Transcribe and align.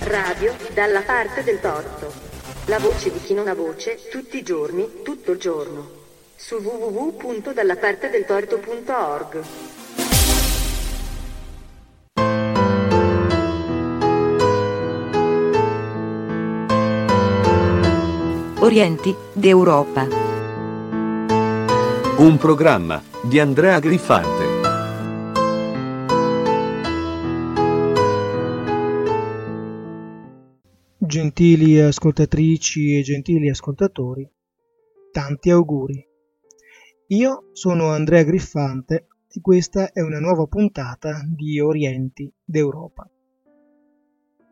Radio 0.00 0.52
dalla 0.74 1.02
parte 1.02 1.44
del 1.44 1.60
torto. 1.60 2.12
La 2.66 2.80
voce 2.80 3.12
di 3.12 3.20
chi 3.20 3.34
non 3.34 3.46
ha 3.46 3.54
voce, 3.54 4.00
tutti 4.10 4.38
i 4.38 4.42
giorni, 4.42 5.02
tutto 5.04 5.30
il 5.30 5.38
giorno. 5.38 5.88
Su 6.34 6.56
www.dallapartedeltorto.org. 6.56 9.42
Orienti 18.58 19.14
d'Europa. 19.32 20.08
Un 22.16 22.36
programma 22.38 23.00
di 23.22 23.38
Andrea 23.38 23.78
Griffante. 23.78 24.41
Gentili 31.12 31.78
ascoltatrici 31.78 32.96
e 32.96 33.02
gentili 33.02 33.50
ascoltatori, 33.50 34.26
tanti 35.10 35.50
auguri. 35.50 36.02
Io 37.08 37.50
sono 37.52 37.90
Andrea 37.90 38.22
Griffante 38.22 39.08
e 39.28 39.40
questa 39.42 39.92
è 39.92 40.00
una 40.00 40.20
nuova 40.20 40.46
puntata 40.46 41.20
di 41.28 41.60
Orienti 41.60 42.32
d'Europa. 42.42 43.06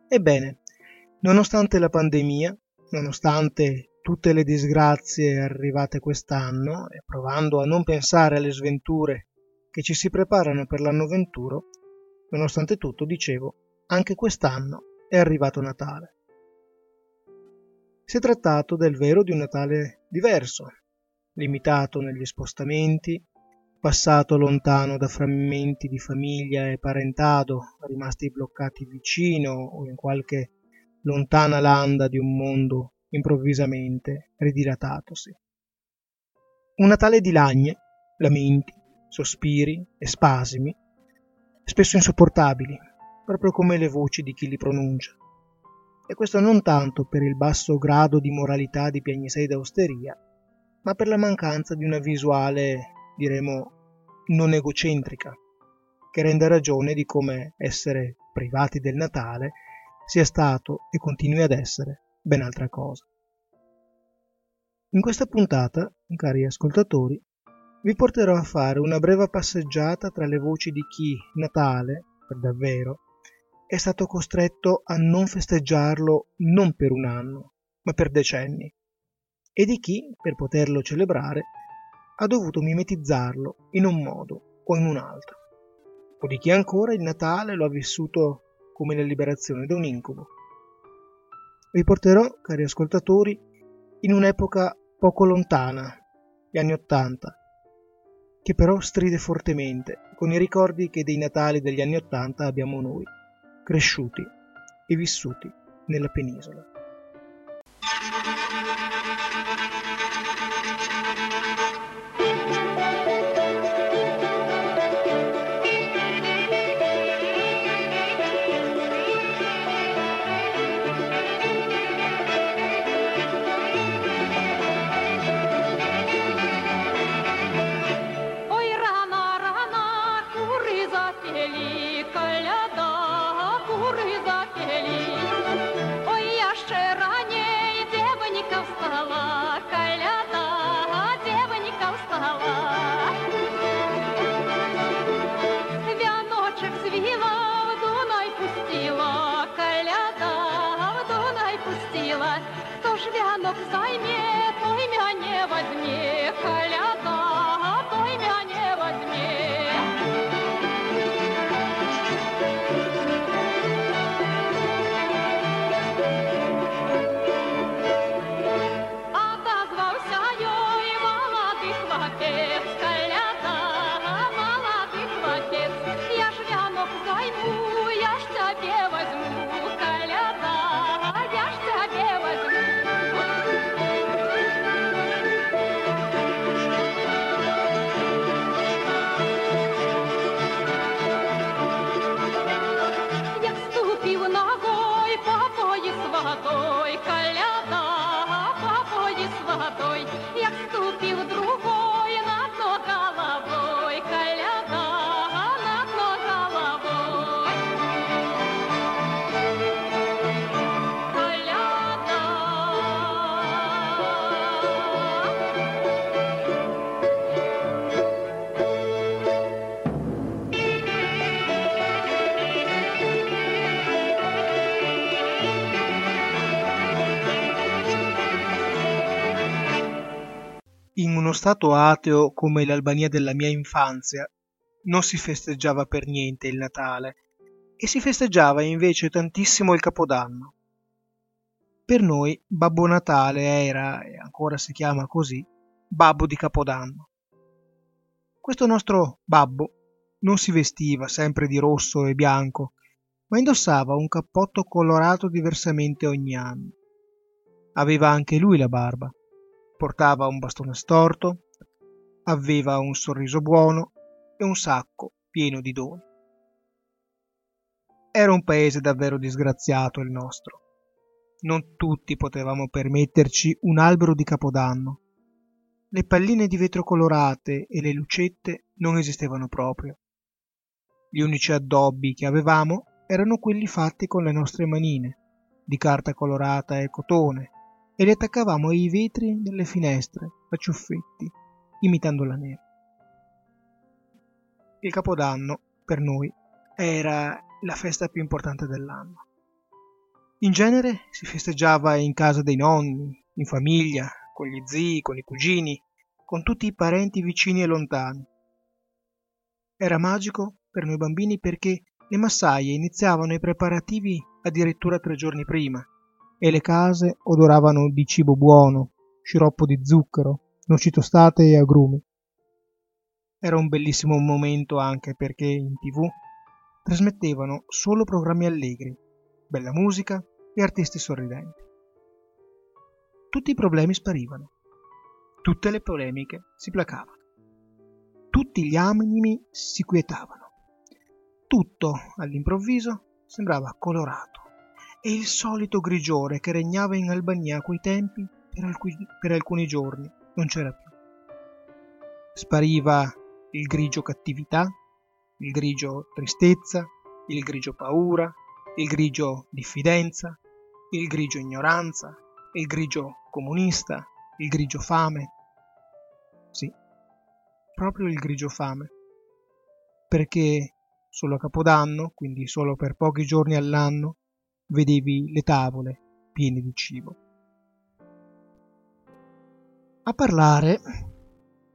Ebbene, 0.07 0.59
nonostante 1.21 1.79
la 1.79 1.89
pandemia, 1.89 2.55
nonostante 2.91 3.93
tutte 4.03 4.35
le 4.35 4.45
disgrazie 4.45 5.41
arrivate 5.41 5.99
quest'anno 5.99 6.91
e 6.91 7.03
provando 7.07 7.63
a 7.63 7.65
non 7.65 7.85
pensare 7.85 8.37
alle 8.37 8.53
sventure 8.53 9.29
che 9.71 9.81
ci 9.81 9.95
si 9.95 10.11
preparano 10.11 10.67
per 10.67 10.81
l'anno 10.81 11.07
venturo, 11.07 11.69
nonostante 12.33 12.77
tutto, 12.77 13.07
dicevo, 13.07 13.55
anche 13.87 14.15
quest'anno 14.15 14.83
è 15.09 15.17
arrivato 15.17 15.63
Natale. 15.63 16.17
Si 18.11 18.17
è 18.17 18.21
trattato 18.21 18.75
del 18.75 18.97
vero 18.97 19.23
di 19.23 19.31
un 19.31 19.39
Natale 19.39 20.01
diverso, 20.09 20.67
limitato 21.35 22.01
negli 22.01 22.25
spostamenti, 22.25 23.25
passato 23.79 24.37
lontano 24.37 24.97
da 24.97 25.07
frammenti 25.07 25.87
di 25.87 26.01
famiglia 26.01 26.69
e 26.73 26.79
parentado 26.79 27.77
rimasti 27.87 28.33
bloccati 28.33 28.85
vicino 28.85 29.53
o 29.53 29.87
in 29.87 29.95
qualche 29.95 30.51
lontana 31.03 31.61
landa 31.61 32.09
di 32.09 32.19
un 32.19 32.37
mondo 32.37 32.95
improvvisamente 33.11 34.33
ridilatosi. 34.39 35.33
Un 36.79 36.89
Natale 36.89 37.21
di 37.21 37.31
lagne, 37.31 37.77
lamenti, 38.19 38.73
sospiri 39.09 39.87
e 39.97 40.07
spasimi, 40.09 40.77
spesso 41.63 41.95
insopportabili, 41.95 42.77
proprio 43.25 43.53
come 43.53 43.77
le 43.77 43.87
voci 43.87 44.23
di 44.23 44.33
chi 44.33 44.49
li 44.49 44.57
pronuncia 44.57 45.15
e 46.11 46.15
questo 46.15 46.41
non 46.41 46.61
tanto 46.61 47.05
per 47.05 47.23
il 47.23 47.37
basso 47.37 47.79
grado 47.79 48.19
di 48.19 48.33
moralità 48.33 48.91
di 48.91 49.01
Piagnistei 49.01 49.47
d'Austeria, 49.47 50.19
ma 50.83 50.95
per 50.95 51.07
la 51.07 51.17
mancanza 51.17 51.77
di 51.77 51.85
una 51.85 52.01
visuale, 52.01 53.15
diremo, 53.17 53.71
non 54.33 54.53
egocentrica, 54.53 55.33
che 56.11 56.23
renda 56.23 56.49
ragione 56.49 56.95
di 56.95 57.05
come 57.05 57.55
essere 57.57 58.17
privati 58.33 58.81
del 58.81 58.97
Natale 58.97 59.53
sia 60.05 60.25
stato 60.25 60.89
e 60.91 60.99
continui 60.99 61.43
ad 61.43 61.53
essere 61.53 62.01
ben 62.21 62.43
altra 62.43 62.69
cosa. 62.69 63.07
In 64.89 65.01
questa 65.01 65.27
puntata, 65.27 65.95
cari 66.17 66.45
ascoltatori, 66.45 67.23
vi 67.85 67.95
porterò 67.95 68.35
a 68.35 68.43
fare 68.43 68.81
una 68.81 68.99
breve 68.99 69.29
passeggiata 69.29 70.11
tra 70.11 70.27
le 70.27 70.39
voci 70.39 70.73
di 70.73 70.83
chi 70.89 71.17
Natale, 71.35 72.03
per 72.27 72.41
davvero, 72.41 72.99
è 73.71 73.77
stato 73.77 74.07
costretto 74.07 74.83
a 74.85 74.97
non 74.97 75.29
festeggiarlo 75.29 76.31
non 76.39 76.75
per 76.75 76.91
un 76.91 77.05
anno, 77.05 77.53
ma 77.83 77.93
per 77.93 78.11
decenni, 78.11 78.69
e 79.53 79.65
di 79.65 79.79
chi, 79.79 80.13
per 80.21 80.35
poterlo 80.35 80.83
celebrare, 80.83 81.43
ha 82.17 82.27
dovuto 82.27 82.63
mimetizzarlo 82.63 83.69
in 83.71 83.85
un 83.85 84.03
modo 84.03 84.63
o 84.65 84.77
in 84.77 84.87
un 84.87 84.97
altro, 84.97 85.37
o 86.19 86.27
di 86.27 86.37
chi 86.39 86.51
ancora 86.51 86.95
il 86.95 87.01
Natale 87.01 87.55
lo 87.55 87.65
ha 87.65 87.69
vissuto 87.69 88.73
come 88.73 88.97
la 88.97 89.05
liberazione 89.05 89.67
da 89.67 89.77
un 89.77 89.85
incubo. 89.85 90.27
Vi 91.71 91.85
porterò, 91.85 92.27
cari 92.43 92.65
ascoltatori, 92.65 93.39
in 94.01 94.13
un'epoca 94.13 94.77
poco 94.99 95.25
lontana, 95.25 95.97
gli 96.51 96.59
anni 96.59 96.73
Ottanta, 96.73 97.37
che 98.43 98.53
però 98.57 98.81
stride 98.81 99.19
fortemente 99.19 99.97
con 100.17 100.33
i 100.33 100.39
ricordi 100.39 100.91
che 100.91 101.05
dei 101.05 101.19
Natali 101.19 101.61
degli 101.61 101.81
anni 101.81 101.95
Ottanta 101.95 102.47
abbiamo 102.47 102.81
noi 102.81 103.05
cresciuti 103.71 104.27
e 104.89 104.97
vissuti 104.97 105.49
nella 105.87 106.09
penisola. 106.09 106.70
сила, 152.11 152.39
то 152.83 152.97
ж 152.97 153.11
вянок 153.15 153.57
займе, 153.71 154.53
племя 154.61 155.13
не 155.13 155.47
возьми, 155.47 156.33
коляда. 156.43 157.30
Uno 231.31 231.39
stato 231.39 231.75
ateo 231.75 232.33
come 232.33 232.65
l'Albania 232.65 233.09
della 233.09 233.35
mia 233.35 233.47
infanzia 233.47 234.29
non 234.87 235.03
si 235.05 235.17
festeggiava 235.17 235.85
per 235.85 236.09
niente 236.09 236.49
il 236.49 236.57
Natale 236.57 237.15
e 237.77 237.87
si 237.87 238.01
festeggiava 238.01 238.63
invece 238.63 239.09
tantissimo 239.11 239.73
il 239.73 239.79
Capodanno. 239.79 240.55
Per 241.85 242.03
noi 242.03 242.41
Babbo 242.45 242.87
Natale 242.87 243.43
era, 243.65 244.03
e 244.03 244.17
ancora 244.19 244.59
si 244.59 244.73
chiama 244.73 245.07
così, 245.07 245.47
Babbo 245.87 246.27
di 246.27 246.35
Capodanno. 246.35 247.11
Questo 248.41 248.67
nostro 248.67 249.21
babbo 249.25 249.71
non 250.21 250.37
si 250.37 250.51
vestiva 250.51 251.07
sempre 251.07 251.47
di 251.47 251.59
rosso 251.59 252.07
e 252.07 252.15
bianco, 252.15 252.73
ma 253.29 253.39
indossava 253.39 253.95
un 253.95 254.09
cappotto 254.09 254.65
colorato 254.65 255.29
diversamente 255.29 256.09
ogni 256.09 256.35
anno. 256.35 256.71
Aveva 257.75 258.09
anche 258.09 258.37
lui 258.37 258.59
la 258.59 258.69
barba, 258.69 259.09
portava 259.81 260.27
un 260.27 260.39
bastone 260.39 260.75
storto, 260.75 261.47
aveva 262.25 262.79
un 262.81 262.93
sorriso 262.93 263.41
buono 263.41 263.93
e 264.37 264.45
un 264.45 264.55
sacco 264.55 265.15
pieno 265.31 265.63
di 265.63 265.73
doni. 265.73 266.03
Era 268.11 268.31
un 268.31 268.45
paese 268.45 268.81
davvero 268.81 269.17
disgraziato 269.17 270.01
il 270.01 270.11
nostro. 270.11 270.61
Non 271.41 271.77
tutti 271.77 272.19
potevamo 272.19 272.69
permetterci 272.69 273.57
un 273.63 273.79
albero 273.79 274.15
di 274.15 274.23
capodanno. 274.23 275.01
Le 275.89 276.05
palline 276.05 276.47
di 276.47 276.59
vetro 276.59 276.85
colorate 276.85 277.67
e 277.67 277.81
le 277.81 277.95
lucette 277.95 278.67
non 278.81 278.99
esistevano 278.99 279.49
proprio. 279.49 279.97
Gli 281.09 281.21
unici 281.21 281.53
addobbi 281.53 282.13
che 282.13 282.27
avevamo 282.27 282.85
erano 283.07 283.39
quelli 283.39 283.67
fatti 283.67 284.07
con 284.07 284.25
le 284.25 284.33
nostre 284.33 284.67
manine, 284.67 285.17
di 285.65 285.79
carta 285.79 286.13
colorata 286.13 286.79
e 286.81 286.91
cotone, 286.91 287.51
e 288.01 288.05
li 288.05 288.13
attaccavamo 288.13 288.71
ai 288.71 288.89
vetri 288.89 289.43
delle 289.43 289.67
finestre 289.67 290.27
a 290.49 290.57
ciuffetti, 290.57 291.31
imitando 291.81 292.25
la 292.25 292.35
neve. 292.35 292.61
Il 294.81 294.91
Capodanno, 294.91 295.61
per 295.85 296.01
noi, 296.01 296.33
era 296.75 297.39
la 297.61 297.75
festa 297.75 298.09
più 298.09 298.23
importante 298.23 298.67
dell'anno. 298.67 299.27
In 300.39 300.51
genere 300.51 301.01
si 301.11 301.27
festeggiava 301.27 301.97
in 301.97 302.15
casa 302.15 302.41
dei 302.41 302.57
nonni, 302.57 303.23
in 303.35 303.45
famiglia, 303.45 304.11
con 304.33 304.47
gli 304.47 304.63
zii, 304.65 305.03
con 305.03 305.19
i 305.19 305.23
cugini, 305.23 305.79
con 306.25 306.43
tutti 306.43 306.65
i 306.65 306.75
parenti 306.75 307.21
vicini 307.21 307.61
e 307.61 307.67
lontani. 307.67 308.25
Era 309.77 309.99
magico 309.99 310.61
per 310.71 310.87
noi 310.87 310.97
bambini 310.97 311.39
perché 311.39 311.83
le 312.09 312.17
massaie 312.17 312.73
iniziavano 312.73 313.35
i 313.35 313.41
preparativi 313.41 314.19
addirittura 314.41 314.99
tre 314.99 315.17
giorni 315.17 315.45
prima 315.45 315.87
e 316.43 316.51
le 316.51 316.63
case 316.63 317.19
odoravano 317.25 317.91
di 317.91 318.07
cibo 318.07 318.35
buono, 318.35 318.93
sciroppo 319.23 319.67
di 319.67 319.79
zucchero, 319.85 320.57
noci 320.69 320.89
tostate 320.89 321.45
e 321.45 321.59
agrumi. 321.59 322.03
Era 323.39 323.59
un 323.59 323.69
bellissimo 323.69 324.19
momento 324.19 324.79
anche 324.79 325.15
perché 325.15 325.45
in 325.45 325.75
tv 325.75 326.09
trasmettevano 326.83 327.65
solo 327.69 328.05
programmi 328.05 328.47
allegri, 328.47 328.97
bella 329.49 329.71
musica 329.71 330.25
e 330.55 330.63
artisti 330.63 330.99
sorridenti. 330.99 331.61
Tutti 333.29 333.51
i 333.51 333.55
problemi 333.55 333.93
sparivano, 333.93 334.51
tutte 335.43 335.71
le 335.71 335.83
polemiche 335.83 336.45
si 336.57 336.71
placavano, 336.71 337.19
tutti 338.31 338.67
gli 338.67 338.77
animi 338.77 339.45
si 339.51 339.83
quietavano. 339.83 340.39
Tutto, 341.47 341.93
all'improvviso, 342.17 343.25
sembrava 343.27 343.77
colorato 343.79 344.41
e 345.03 345.13
il 345.13 345.27
solito 345.27 345.81
grigiore 345.81 346.41
che 346.41 346.53
regnava 346.53 346.97
in 346.97 347.11
Albania 347.11 347.59
a 347.59 347.63
quei 347.63 347.79
tempi 347.81 348.27
per, 348.53 348.65
alcuni, 348.65 348.97
per 349.19 349.33
alcuni 349.33 349.67
giorni 349.67 350.11
non 350.35 350.47
c'era 350.47 350.73
più. 350.73 350.91
Spariva 352.35 353.13
il 353.53 353.67
grigio 353.67 354.03
cattività, 354.03 354.67
il 355.39 355.51
grigio 355.51 356.09
tristezza, 356.15 356.87
il 357.29 357.43
grigio 357.43 357.75
paura, 357.75 358.33
il 358.77 358.87
grigio 358.87 359.47
diffidenza, 359.51 360.39
il 360.91 361.07
grigio 361.07 361.39
ignoranza, 361.39 362.15
il 362.53 362.67
grigio 362.67 363.17
comunista, 363.31 364.07
il 364.39 364.49
grigio 364.49 364.79
fame. 364.79 365.31
Sì, 366.51 366.71
proprio 367.75 368.07
il 368.07 368.19
grigio 368.19 368.49
fame. 368.49 368.89
Perché 370.09 370.75
Solo 371.13 371.35
a 371.35 371.39
Capodanno, 371.39 372.13
quindi 372.15 372.47
solo 372.47 372.77
per 372.77 372.95
pochi 372.95 373.25
giorni 373.25 373.57
all'anno, 373.57 374.19
vedevi 374.71 375.33
le 375.33 375.43
tavole 375.43 376.01
piene 376.33 376.61
di 376.61 376.73
cibo. 376.75 377.17
A 380.03 380.13
parlare 380.13 380.81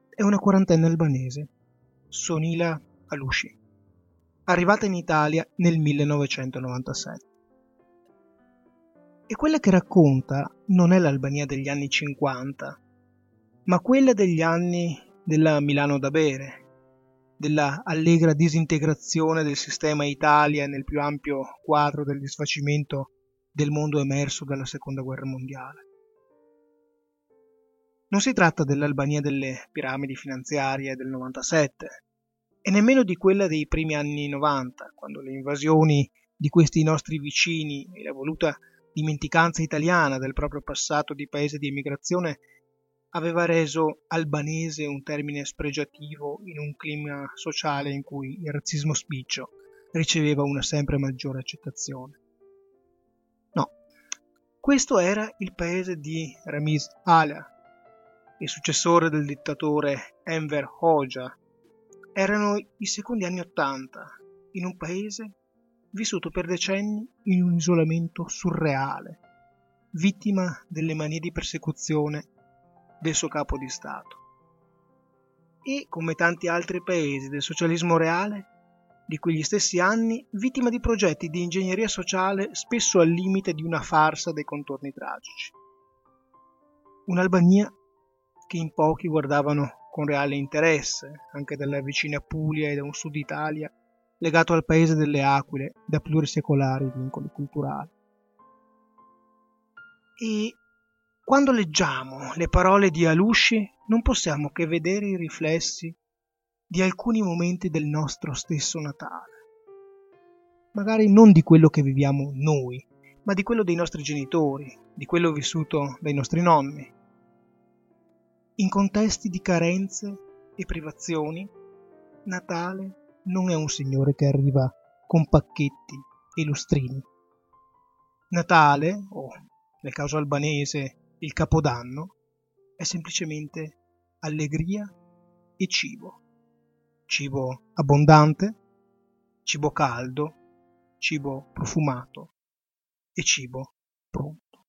è 0.10 0.24
una 0.24 0.40
quarantenne 0.40 0.88
albanese, 0.88 1.48
Sonila 2.08 2.80
Alushi, 3.08 3.58
arrivata 4.46 4.86
in 4.86 4.96
Italia 4.96 5.48
nel 5.58 5.78
1997. 5.80 7.26
E 9.28 9.36
quella 9.36 9.60
che 9.60 9.72
racconta 9.72 10.50
non 10.68 10.92
è 10.92 11.00
l'Albania 11.00 11.46
degli 11.46 11.68
anni 11.68 11.90
50, 11.90 12.80
ma 13.66 13.80
quella 13.80 14.14
degli 14.14 14.42
anni 14.42 14.98
della 15.24 15.60
Milano 15.60 15.98
da 15.98 16.12
bere, 16.12 16.65
della 17.38 17.82
allegra 17.84 18.34
disintegrazione 18.34 19.44
del 19.44 19.56
sistema 19.56 20.06
Italia 20.06 20.68
nel 20.68 20.84
più 20.84 21.00
ampio 21.02 21.44
quadro 21.64 22.04
del 22.04 22.20
disfacimento 22.20 23.12
del 23.52 23.72
mondo 23.72 24.00
emerso 24.00 24.46
dalla 24.46 24.66
seconda 24.66 25.02
guerra 25.02 25.26
mondiale. 25.26 25.88
Non 28.08 28.22
si 28.22 28.34
tratta 28.34 28.64
dell'Albania 28.64 29.20
delle 29.20 29.68
piramidi 29.72 30.16
finanziarie 30.16 30.96
del 30.96 31.08
97 31.08 32.04
e 32.62 32.72
nemmeno 32.72 33.04
di 33.04 33.16
quella 33.16 33.48
dei 33.48 33.68
primi 33.68 33.96
anni 33.96 34.28
90, 34.28 34.94
quando 34.96 35.22
le 35.22 35.32
invasioni 35.32 36.10
di 36.36 36.50
questi 36.50 36.84
nostri 36.84 37.20
vicini 37.20 37.88
e 37.94 38.04
la 38.04 38.12
voluta 38.12 38.58
dimenticanza 38.94 39.62
italiana 39.62 40.18
del 40.18 40.34
proprio 40.34 40.62
passato 40.62 41.14
di 41.14 41.28
paese 41.28 41.58
di 41.58 41.68
emigrazione 41.68 42.40
aveva 43.16 43.46
reso 43.46 44.04
albanese 44.08 44.86
un 44.86 45.02
termine 45.02 45.46
spregiativo 45.46 46.42
in 46.44 46.60
un 46.60 46.76
clima 46.76 47.32
sociale 47.34 47.90
in 47.90 48.04
cui 48.04 48.42
il 48.42 48.52
razzismo 48.52 48.94
spiccio 48.94 49.52
riceveva 49.94 50.44
una 50.44 50.62
sempre 50.62 50.98
maggiore 50.98 51.40
accettazione. 51.40 52.20
No, 53.54 53.70
questo 54.60 55.00
era 55.00 55.34
il 55.40 55.56
paese 55.56 55.98
di 55.98 56.30
Ramiz 56.44 56.90
Ala, 57.06 57.50
il 58.40 58.50
successore 58.50 59.10
del 59.10 59.26
dittatore 59.26 60.20
Enver 60.24 60.68
Hoxha. 60.82 61.38
Erano 62.12 62.58
i 62.78 62.86
secondi 62.86 63.24
anni 63.24 63.40
Ottanta, 63.40 64.08
in 64.52 64.66
un 64.66 64.76
paese 64.76 65.32
vissuto 65.92 66.30
per 66.30 66.46
decenni 66.46 67.08
in 67.24 67.44
un 67.44 67.54
isolamento 67.56 68.28
surreale, 68.28 69.20
vittima 69.92 70.62
delle 70.68 70.94
manie 70.94 71.20
di 71.20 71.32
persecuzione 71.32 72.34
del 73.00 73.14
suo 73.14 73.28
capo 73.28 73.58
di 73.58 73.70
Stato. 73.70 74.18
E, 75.64 75.88
come 75.90 76.14
tanti 76.14 76.48
altri 76.48 76.82
paesi 76.84 77.30
del 77.30 77.42
socialismo 77.42 77.98
reale, 77.98 78.46
di 79.08 79.18
quegli 79.18 79.44
stessi 79.44 79.80
anni, 79.80 80.26
vittima 80.32 80.70
di 80.70 80.80
progetti 80.80 81.30
di 81.30 81.44
ingegneria 81.44 81.88
sociale 81.88 82.50
spesso 82.54 83.00
al 83.00 83.10
limite 83.10 83.54
di 83.54 83.64
una 83.64 83.82
farsa 83.82 84.32
dai 84.32 84.44
contorni 84.44 84.92
tragici. 84.92 85.52
Un'Albania 87.06 87.72
che 88.48 88.58
in 88.58 88.74
pochi 88.74 89.08
guardavano 89.08 89.90
con 89.92 90.06
reale 90.06 90.36
interesse, 90.36 91.28
anche 91.34 91.56
dalla 91.56 91.82
vicina 91.82 92.20
Puglia 92.20 92.70
e 92.70 92.76
da 92.76 92.84
un 92.84 92.94
sud 92.94 93.16
Italia 93.16 93.72
legato 94.18 94.54
al 94.54 94.66
paese 94.66 94.96
delle 94.96 95.24
aquile 95.24 95.74
da 95.86 96.00
plurisecolari 96.00 96.92
vincoli 96.94 97.30
culturali. 97.34 97.90
E 100.18 100.56
quando 101.26 101.52
leggiamo 101.52 102.34
le 102.36 102.48
parole 102.48 102.92
di 102.92 103.08
Alushi 103.08 103.68
non 103.88 104.04
possiamo 104.04 104.52
che 104.52 104.68
vedere 104.68 105.08
i 105.08 105.18
riflessi 105.18 105.92
di 106.68 106.84
alcuni 106.84 107.24
momenti 107.24 107.72
del 107.72 107.86
nostro 107.86 108.36
stesso 108.36 108.80
Natale. 108.80 109.34
Magari 110.74 111.12
non 111.12 111.32
di 111.32 111.42
quello 111.42 111.70
che 111.70 111.82
viviamo 111.82 112.30
noi, 112.32 112.86
ma 113.24 113.34
di 113.34 113.42
quello 113.42 113.64
dei 113.64 113.74
nostri 113.74 114.04
genitori, 114.04 114.72
di 114.94 115.06
quello 115.06 115.32
vissuto 115.32 115.98
dai 116.00 116.14
nostri 116.14 116.44
nonni. 116.44 116.94
In 118.58 118.70
contesti 118.70 119.28
di 119.28 119.42
carenze 119.42 120.16
e 120.56 120.64
privazioni, 120.66 121.50
Natale 122.26 123.22
non 123.24 123.50
è 123.50 123.56
un 123.56 123.68
Signore 123.68 124.14
che 124.14 124.28
arriva 124.28 124.72
con 125.08 125.28
pacchetti 125.28 126.00
e 126.36 126.44
lustrini. 126.44 127.02
Natale, 128.30 129.08
o 129.10 129.28
nel 129.82 129.94
caso 129.94 130.18
albanese 130.18 130.98
il 131.20 131.34
Capodanno 131.34 132.16
è 132.76 132.84
semplicemente 132.84 133.78
allegria 134.20 134.86
e 135.56 135.68
cibo. 135.68 136.22
Cibo 137.06 137.72
abbondante, 137.74 138.56
cibo 139.44 139.72
caldo, 139.72 140.34
cibo 140.98 141.52
profumato 141.54 142.34
e 143.14 143.24
cibo 143.24 143.74
pronto. 144.10 144.66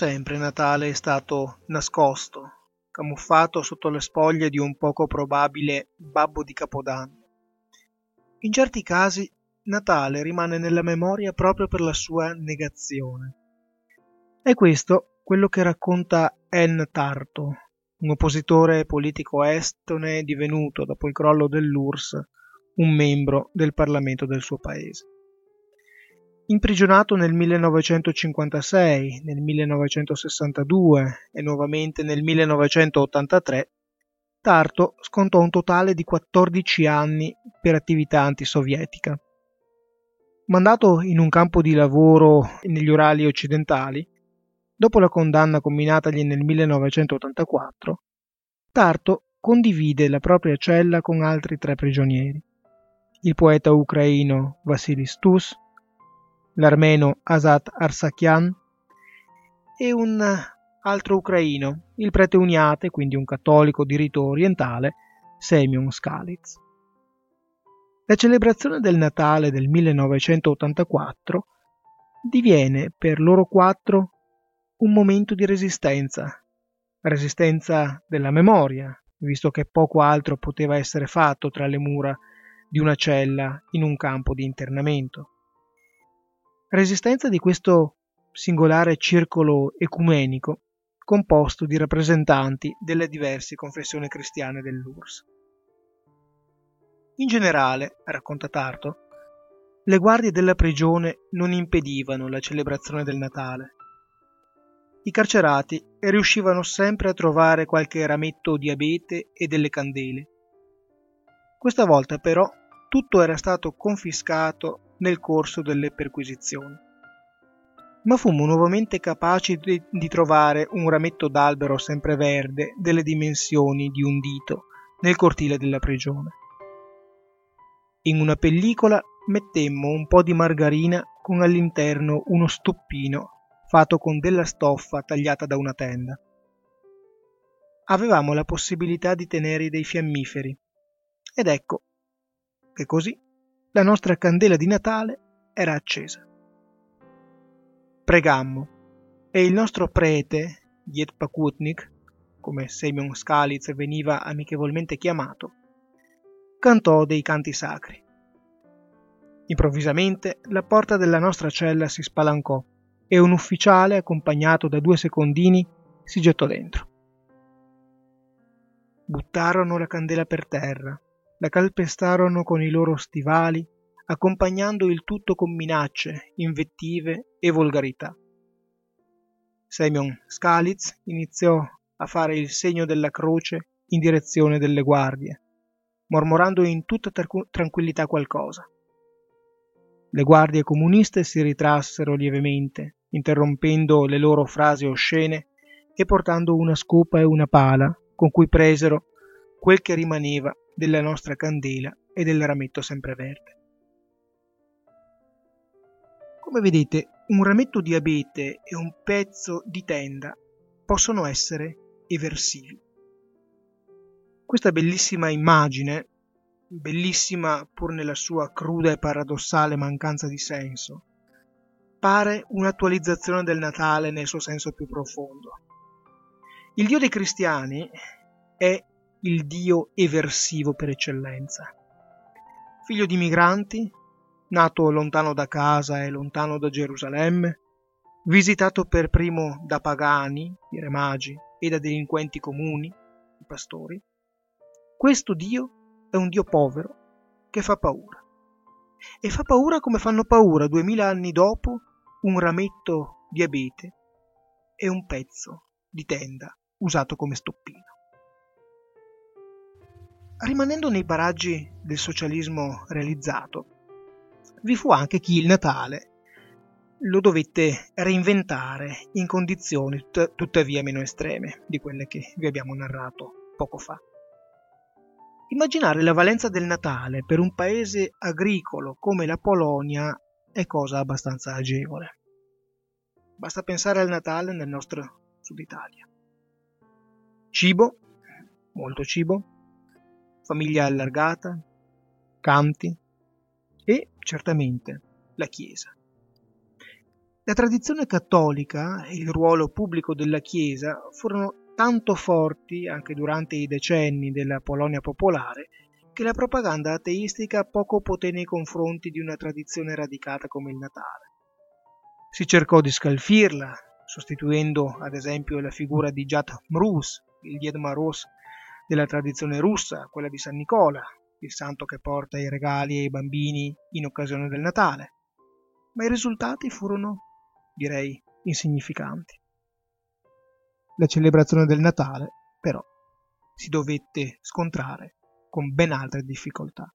Sempre 0.00 0.38
Natale 0.38 0.88
è 0.88 0.92
stato 0.94 1.58
nascosto, 1.66 2.70
camuffato 2.90 3.60
sotto 3.60 3.90
le 3.90 4.00
spoglie 4.00 4.48
di 4.48 4.58
un 4.58 4.74
poco 4.78 5.06
probabile 5.06 5.88
babbo 5.94 6.42
di 6.42 6.54
Capodanno. 6.54 7.18
In 8.38 8.50
certi 8.50 8.82
casi 8.82 9.30
Natale 9.64 10.22
rimane 10.22 10.56
nella 10.56 10.80
memoria 10.80 11.34
proprio 11.34 11.68
per 11.68 11.82
la 11.82 11.92
sua 11.92 12.32
negazione. 12.32 13.34
È 14.42 14.54
questo 14.54 15.20
quello 15.22 15.48
che 15.48 15.62
racconta 15.62 16.34
Anne 16.48 16.88
Tarto, 16.90 17.56
un 17.98 18.08
oppositore 18.08 18.86
politico 18.86 19.44
estone 19.44 20.22
divenuto, 20.22 20.86
dopo 20.86 21.08
il 21.08 21.12
crollo 21.12 21.46
dell'URSS, 21.46 22.26
un 22.76 22.94
membro 22.94 23.50
del 23.52 23.74
Parlamento 23.74 24.24
del 24.24 24.40
suo 24.40 24.56
paese. 24.56 25.19
Imprigionato 26.50 27.14
nel 27.14 27.32
1956, 27.32 29.22
nel 29.22 29.40
1962 29.40 31.28
e 31.30 31.42
nuovamente 31.42 32.02
nel 32.02 32.24
1983, 32.24 33.70
Tarto 34.40 34.96
scontò 34.98 35.38
un 35.38 35.50
totale 35.50 35.94
di 35.94 36.02
14 36.02 36.86
anni 36.86 37.32
per 37.60 37.76
attività 37.76 38.22
antisovietica. 38.22 39.16
Mandato 40.46 41.00
in 41.02 41.20
un 41.20 41.28
campo 41.28 41.62
di 41.62 41.72
lavoro 41.72 42.42
negli 42.62 42.88
Urali 42.88 43.26
occidentali, 43.26 44.04
dopo 44.74 44.98
la 44.98 45.08
condanna 45.08 45.60
comminatagli 45.60 46.24
nel 46.24 46.42
1984, 46.42 48.02
Tarto 48.72 49.22
condivide 49.38 50.08
la 50.08 50.18
propria 50.18 50.56
cella 50.56 51.00
con 51.00 51.22
altri 51.22 51.58
tre 51.58 51.76
prigionieri, 51.76 52.42
il 53.20 53.34
poeta 53.36 53.70
ucraino 53.70 54.58
Vassili 54.64 55.06
Stus, 55.06 55.56
l'armeno 56.54 57.18
Asat 57.22 57.70
Arsakian 57.72 58.54
e 59.76 59.92
un 59.92 60.22
altro 60.82 61.16
ucraino, 61.16 61.92
il 61.96 62.10
prete 62.10 62.36
uniate, 62.36 62.90
quindi 62.90 63.16
un 63.16 63.24
cattolico 63.24 63.84
di 63.84 63.96
rito 63.96 64.24
orientale, 64.24 64.94
Semyon 65.38 65.90
Skalitz. 65.90 66.58
La 68.06 68.14
celebrazione 68.14 68.80
del 68.80 68.96
Natale 68.96 69.50
del 69.50 69.68
1984 69.68 71.46
diviene 72.28 72.92
per 72.96 73.20
loro 73.20 73.46
quattro 73.46 74.10
un 74.78 74.92
momento 74.92 75.34
di 75.34 75.46
resistenza, 75.46 76.42
resistenza 77.02 78.02
della 78.06 78.30
memoria, 78.30 78.94
visto 79.18 79.50
che 79.50 79.64
poco 79.64 80.00
altro 80.00 80.36
poteva 80.36 80.76
essere 80.76 81.06
fatto 81.06 81.50
tra 81.50 81.66
le 81.66 81.78
mura 81.78 82.18
di 82.68 82.78
una 82.78 82.94
cella 82.94 83.62
in 83.70 83.82
un 83.82 83.96
campo 83.96 84.34
di 84.34 84.44
internamento. 84.44 85.39
Resistenza 86.72 87.28
di 87.28 87.40
questo 87.40 87.96
singolare 88.30 88.96
circolo 88.96 89.74
ecumenico 89.76 90.60
composto 91.04 91.66
di 91.66 91.76
rappresentanti 91.76 92.72
delle 92.78 93.08
diverse 93.08 93.56
confessioni 93.56 94.06
cristiane 94.06 94.60
dell'URSS. 94.60 95.24
In 97.16 97.26
generale, 97.26 97.96
racconta 98.04 98.46
Tarto, 98.46 98.96
le 99.82 99.98
guardie 99.98 100.30
della 100.30 100.54
prigione 100.54 101.26
non 101.30 101.50
impedivano 101.50 102.28
la 102.28 102.38
celebrazione 102.38 103.02
del 103.02 103.16
Natale. 103.16 103.74
I 105.02 105.10
carcerati 105.10 105.84
riuscivano 105.98 106.62
sempre 106.62 107.08
a 107.08 107.14
trovare 107.14 107.64
qualche 107.64 108.06
rametto 108.06 108.56
di 108.56 108.70
abete 108.70 109.30
e 109.32 109.48
delle 109.48 109.70
candele. 109.70 110.28
Questa 111.58 111.84
volta 111.84 112.18
però 112.18 112.48
tutto 112.88 113.22
era 113.22 113.36
stato 113.36 113.72
confiscato 113.72 114.89
nel 115.00 115.20
corso 115.20 115.60
delle 115.60 115.90
perquisizioni 115.90 116.88
ma 118.02 118.16
fummo 118.16 118.46
nuovamente 118.46 118.98
capaci 118.98 119.56
di, 119.56 119.82
di 119.90 120.08
trovare 120.08 120.66
un 120.70 120.88
rametto 120.88 121.28
d'albero 121.28 121.76
sempreverde 121.76 122.74
delle 122.78 123.02
dimensioni 123.02 123.88
di 123.88 124.02
un 124.02 124.20
dito 124.20 124.64
nel 125.00 125.16
cortile 125.16 125.58
della 125.58 125.78
prigione. 125.78 126.30
In 128.02 128.20
una 128.20 128.36
pellicola 128.36 129.00
mettemmo 129.26 129.88
un 129.88 130.06
po' 130.06 130.22
di 130.22 130.32
margarina 130.32 131.04
con 131.20 131.42
all'interno 131.42 132.22
uno 132.26 132.46
stoppino 132.46 133.30
fatto 133.68 133.98
con 133.98 134.18
della 134.18 134.44
stoffa 134.44 135.02
tagliata 135.02 135.46
da 135.46 135.56
una 135.56 135.74
tenda. 135.74 136.18
Avevamo 137.84 138.32
la 138.32 138.44
possibilità 138.44 139.14
di 139.14 139.26
tenere 139.26 139.68
dei 139.68 139.84
fiammiferi 139.84 140.56
ed 141.34 141.46
ecco 141.46 141.82
che 142.72 142.86
così 142.86 143.16
la 143.72 143.82
nostra 143.82 144.16
candela 144.16 144.56
di 144.56 144.66
Natale 144.66 145.20
era 145.52 145.74
accesa 145.74 146.24
pregammo 148.10 149.28
e 149.30 149.44
il 149.44 149.52
nostro 149.52 149.86
prete, 149.86 150.62
Yet 150.82 151.14
Pakutnik, 151.16 151.92
come 152.40 152.66
Semyon 152.66 153.14
Skalitz 153.14 153.72
veniva 153.72 154.24
amichevolmente 154.24 154.96
chiamato, 154.96 155.52
cantò 156.58 157.04
dei 157.04 157.22
canti 157.22 157.52
sacri. 157.52 158.02
Improvvisamente 159.46 160.40
la 160.48 160.64
porta 160.64 160.96
della 160.96 161.20
nostra 161.20 161.50
cella 161.50 161.86
si 161.86 162.02
spalancò 162.02 162.60
e 163.06 163.18
un 163.20 163.30
ufficiale, 163.30 163.98
accompagnato 163.98 164.66
da 164.66 164.80
due 164.80 164.96
secondini, 164.96 165.64
si 166.02 166.20
gettò 166.20 166.46
dentro. 166.46 166.88
Buttarono 169.04 169.78
la 169.78 169.86
candela 169.86 170.24
per 170.24 170.48
terra, 170.48 171.00
la 171.42 171.48
calpestarono 171.48 172.42
con 172.42 172.62
i 172.62 172.68
loro 172.68 172.96
stivali 172.96 173.66
accompagnando 174.06 174.90
il 174.90 175.04
tutto 175.04 175.34
con 175.34 175.54
minacce, 175.54 176.32
invettive 176.36 177.36
e 177.38 177.50
volgarità. 177.50 178.14
Semyon 179.66 180.22
Skalitz 180.26 181.00
iniziò 181.04 181.62
a 181.96 182.06
fare 182.06 182.36
il 182.36 182.50
segno 182.50 182.84
della 182.84 183.10
croce 183.10 183.68
in 183.88 184.00
direzione 184.00 184.58
delle 184.58 184.82
guardie, 184.82 185.40
mormorando 186.08 186.64
in 186.64 186.84
tutta 186.84 187.10
tranquillità 187.50 188.06
qualcosa. 188.06 188.68
Le 190.10 190.22
guardie 190.24 190.64
comuniste 190.64 191.22
si 191.22 191.40
ritrassero 191.40 192.16
lievemente, 192.16 192.96
interrompendo 193.10 194.06
le 194.06 194.18
loro 194.18 194.44
frasi 194.44 194.86
oscene 194.86 195.46
e 195.94 196.04
portando 196.04 196.56
una 196.56 196.74
scopa 196.74 197.20
e 197.20 197.24
una 197.24 197.46
pala 197.46 197.96
con 198.16 198.30
cui 198.30 198.48
presero 198.48 199.04
quel 199.60 199.80
che 199.80 199.94
rimaneva 199.94 200.52
della 200.80 201.02
nostra 201.02 201.36
candela 201.36 201.94
e 202.14 202.24
del 202.24 202.42
rametto 202.42 202.80
sempreverde. 202.80 203.58
Come 206.40 206.60
vedete, 206.62 207.08
un 207.26 207.44
rametto 207.44 207.82
di 207.82 207.94
abete 207.94 208.62
e 208.64 208.76
un 208.76 208.90
pezzo 209.04 209.62
di 209.66 209.84
tenda 209.84 210.34
possono 210.86 211.26
essere 211.26 212.04
eversivi. 212.06 212.80
Questa 214.46 214.72
bellissima 214.72 215.28
immagine, 215.28 216.08
bellissima 216.66 217.68
pur 217.70 217.92
nella 217.92 218.14
sua 218.14 218.50
cruda 218.50 218.90
e 218.90 218.98
paradossale 218.98 219.76
mancanza 219.76 220.28
di 220.28 220.38
senso, 220.38 221.04
pare 221.98 222.42
un'attualizzazione 222.48 223.42
del 223.42 223.58
Natale 223.58 224.10
nel 224.10 224.26
suo 224.26 224.40
senso 224.40 224.72
più 224.72 224.86
profondo. 224.86 225.50
Il 226.76 226.86
Dio 226.86 226.98
dei 226.98 227.10
cristiani 227.10 227.86
è 228.56 228.82
il 229.22 229.46
Dio 229.46 229.90
eversivo 229.94 230.72
per 230.72 230.88
eccellenza. 230.88 231.74
Figlio 232.86 233.04
di 233.04 233.18
migranti, 233.18 233.90
nato 234.48 234.90
lontano 234.90 235.34
da 235.34 235.46
casa 235.46 236.02
e 236.02 236.08
lontano 236.08 236.58
da 236.58 236.70
Gerusalemme, 236.70 237.58
visitato 238.24 238.86
per 238.86 239.10
primo 239.10 239.62
da 239.66 239.80
pagani, 239.80 240.54
i 240.70 240.80
re 240.80 240.88
magi, 240.88 241.38
e 241.58 241.68
da 241.68 241.78
delinquenti 241.78 242.40
comuni, 242.40 242.86
i 242.86 243.44
pastori, 243.46 244.02
questo 244.96 245.34
Dio 245.34 246.06
è 246.10 246.16
un 246.16 246.28
Dio 246.28 246.44
povero 246.44 247.46
che 247.50 247.60
fa 247.60 247.76
paura. 247.76 248.18
E 249.20 249.28
fa 249.28 249.42
paura 249.42 249.80
come 249.80 249.98
fanno 249.98 250.24
paura 250.24 250.66
duemila 250.66 251.08
anni 251.08 251.32
dopo 251.32 251.80
un 252.22 252.38
rametto 252.38 253.26
di 253.30 253.42
abete 253.42 253.94
e 254.76 254.88
un 254.88 255.04
pezzo 255.04 255.64
di 255.88 256.04
tenda 256.04 256.54
usato 256.78 257.16
come 257.16 257.34
stoppino. 257.34 257.89
Rimanendo 260.42 260.88
nei 260.88 261.04
paraggi 261.04 261.70
del 261.82 261.98
socialismo 261.98 262.84
realizzato, 262.88 263.66
vi 264.62 264.74
fu 264.74 264.90
anche 264.90 265.20
chi 265.20 265.38
il 265.38 265.46
Natale 265.46 266.08
lo 267.00 267.20
dovette 267.20 267.90
reinventare 267.94 269.08
in 269.12 269.26
condizioni 269.26 270.06
tuttavia 270.34 270.82
meno 270.82 271.02
estreme 271.02 271.64
di 271.66 271.78
quelle 271.78 272.06
che 272.06 272.32
vi 272.36 272.46
abbiamo 272.46 272.74
narrato 272.74 273.52
poco 273.54 273.76
fa. 273.76 274.00
Immaginare 275.48 276.00
la 276.00 276.14
valenza 276.14 276.48
del 276.48 276.64
Natale 276.64 277.22
per 277.22 277.38
un 277.38 277.54
paese 277.54 278.10
agricolo 278.16 278.96
come 278.98 279.26
la 279.26 279.36
Polonia 279.36 280.18
è 280.50 280.64
cosa 280.64 281.00
abbastanza 281.00 281.54
agevole. 281.54 282.18
Basta 283.36 283.60
pensare 283.60 284.00
al 284.00 284.08
Natale 284.08 284.54
nel 284.54 284.68
nostro 284.68 285.20
Sud 285.40 285.58
Italia. 285.58 286.08
Cibo, 287.50 287.96
molto 288.72 289.04
cibo, 289.04 289.59
famiglia 290.50 290.86
allargata, 290.86 291.56
canti, 292.40 292.92
e 293.84 294.08
certamente 294.18 295.00
la 295.36 295.46
Chiesa. 295.46 295.94
La 297.44 297.52
tradizione 297.52 298.04
cattolica 298.04 299.04
e 299.04 299.14
il 299.14 299.28
ruolo 299.28 299.68
pubblico 299.68 300.12
della 300.12 300.40
Chiesa 300.40 301.00
furono 301.12 301.72
tanto 301.76 302.16
forti 302.16 302.88
anche 302.88 303.14
durante 303.14 303.54
i 303.54 303.68
decenni 303.68 304.32
della 304.32 304.58
Polonia 304.58 304.98
popolare 304.98 305.68
che 306.12 306.24
la 306.24 306.32
propaganda 306.32 306.94
ateistica 306.94 307.62
poco 307.62 308.00
poté 308.00 308.32
nei 308.32 308.44
confronti 308.44 309.10
di 309.10 309.20
una 309.20 309.36
tradizione 309.36 309.94
radicata 309.94 310.48
come 310.48 310.72
il 310.72 310.78
Natale. 310.78 311.30
Si 312.32 312.44
cercò 312.44 312.80
di 312.80 312.90
scalfirla, 312.90 313.72
sostituendo 314.04 314.96
ad 315.00 315.14
esempio 315.14 315.60
la 315.60 315.70
figura 315.70 316.10
di 316.10 316.24
Jat 316.24 316.50
Mruz, 316.70 317.22
il 317.42 317.56
Died 317.58 317.76
Maros 317.76 318.26
della 318.90 319.06
tradizione 319.06 319.60
russa, 319.60 320.08
quella 320.10 320.28
di 320.28 320.36
San 320.36 320.56
Nicola, 320.56 321.00
il 321.38 321.52
santo 321.52 321.84
che 321.84 322.00
porta 322.00 322.40
i 322.40 322.48
regali 322.48 322.98
ai 322.98 323.08
bambini 323.08 323.72
in 323.92 324.04
occasione 324.04 324.48
del 324.48 324.58
Natale. 324.58 325.12
Ma 325.94 326.06
i 326.06 326.08
risultati 326.08 326.70
furono, 326.70 327.18
direi, 327.72 328.20
insignificanti. 328.42 329.40
La 330.96 331.06
celebrazione 331.06 331.66
del 331.66 331.78
Natale, 331.78 332.30
però, 332.60 332.82
si 333.54 333.68
dovette 333.68 334.38
scontrare 334.40 335.18
con 335.48 335.72
ben 335.72 335.92
altre 335.92 336.22
difficoltà. 336.22 336.92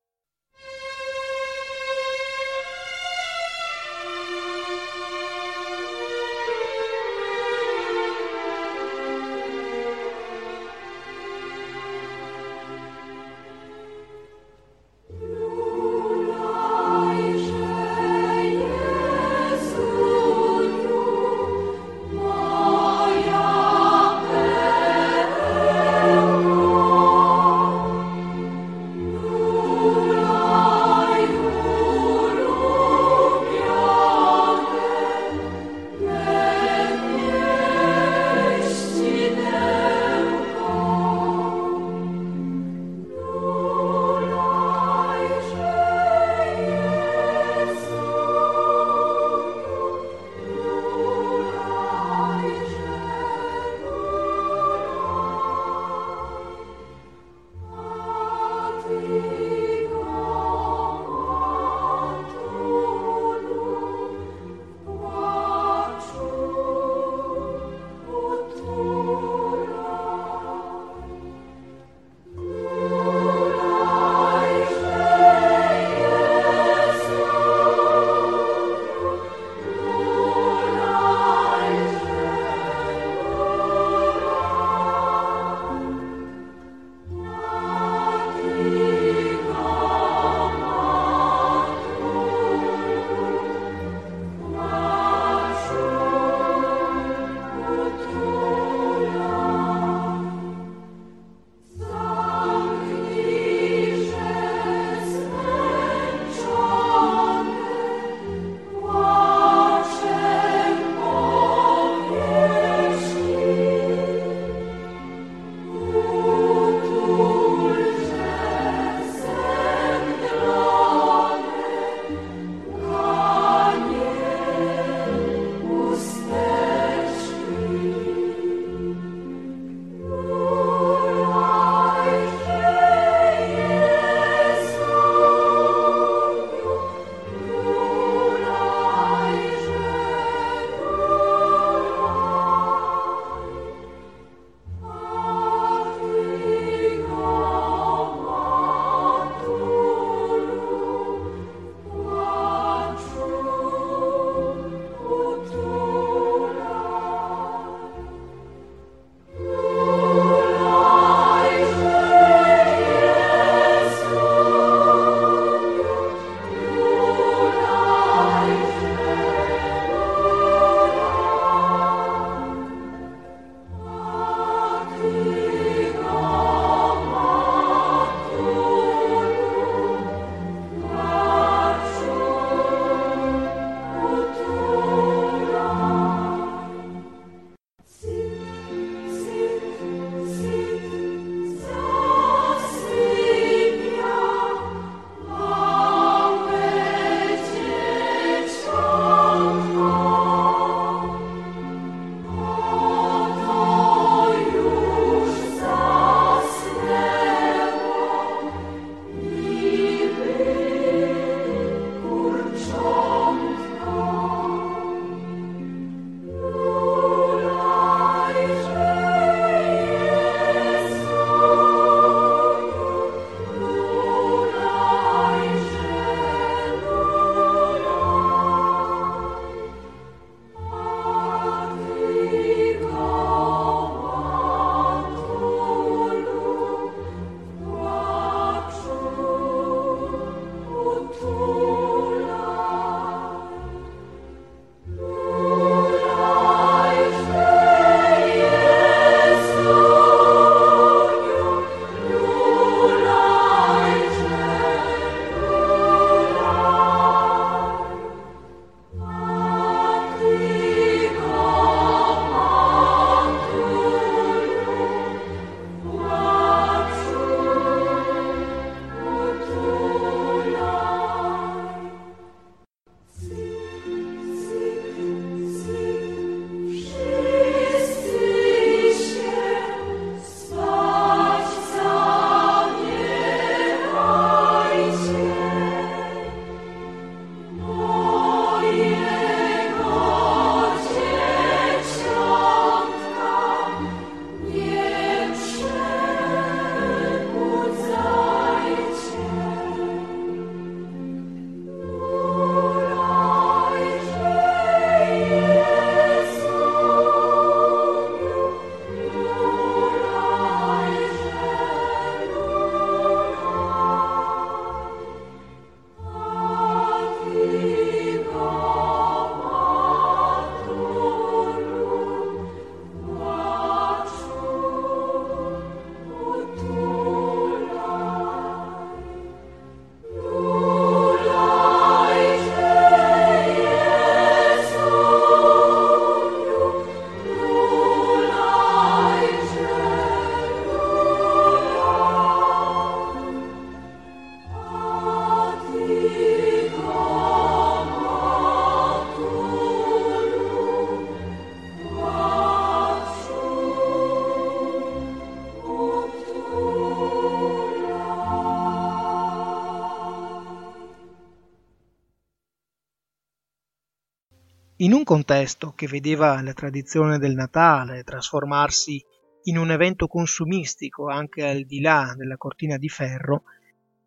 In 364.85 364.93
un 364.93 365.03
contesto 365.03 365.73
che 365.75 365.87
vedeva 365.87 366.39
la 366.43 366.53
tradizione 366.53 367.17
del 367.17 367.33
Natale 367.33 368.03
trasformarsi 368.03 369.03
in 369.45 369.57
un 369.57 369.71
evento 369.71 370.05
consumistico 370.05 371.07
anche 371.07 371.43
al 371.43 371.63
di 371.63 371.81
là 371.81 372.13
della 372.15 372.37
cortina 372.37 372.77
di 372.77 372.87
ferro, 372.87 373.45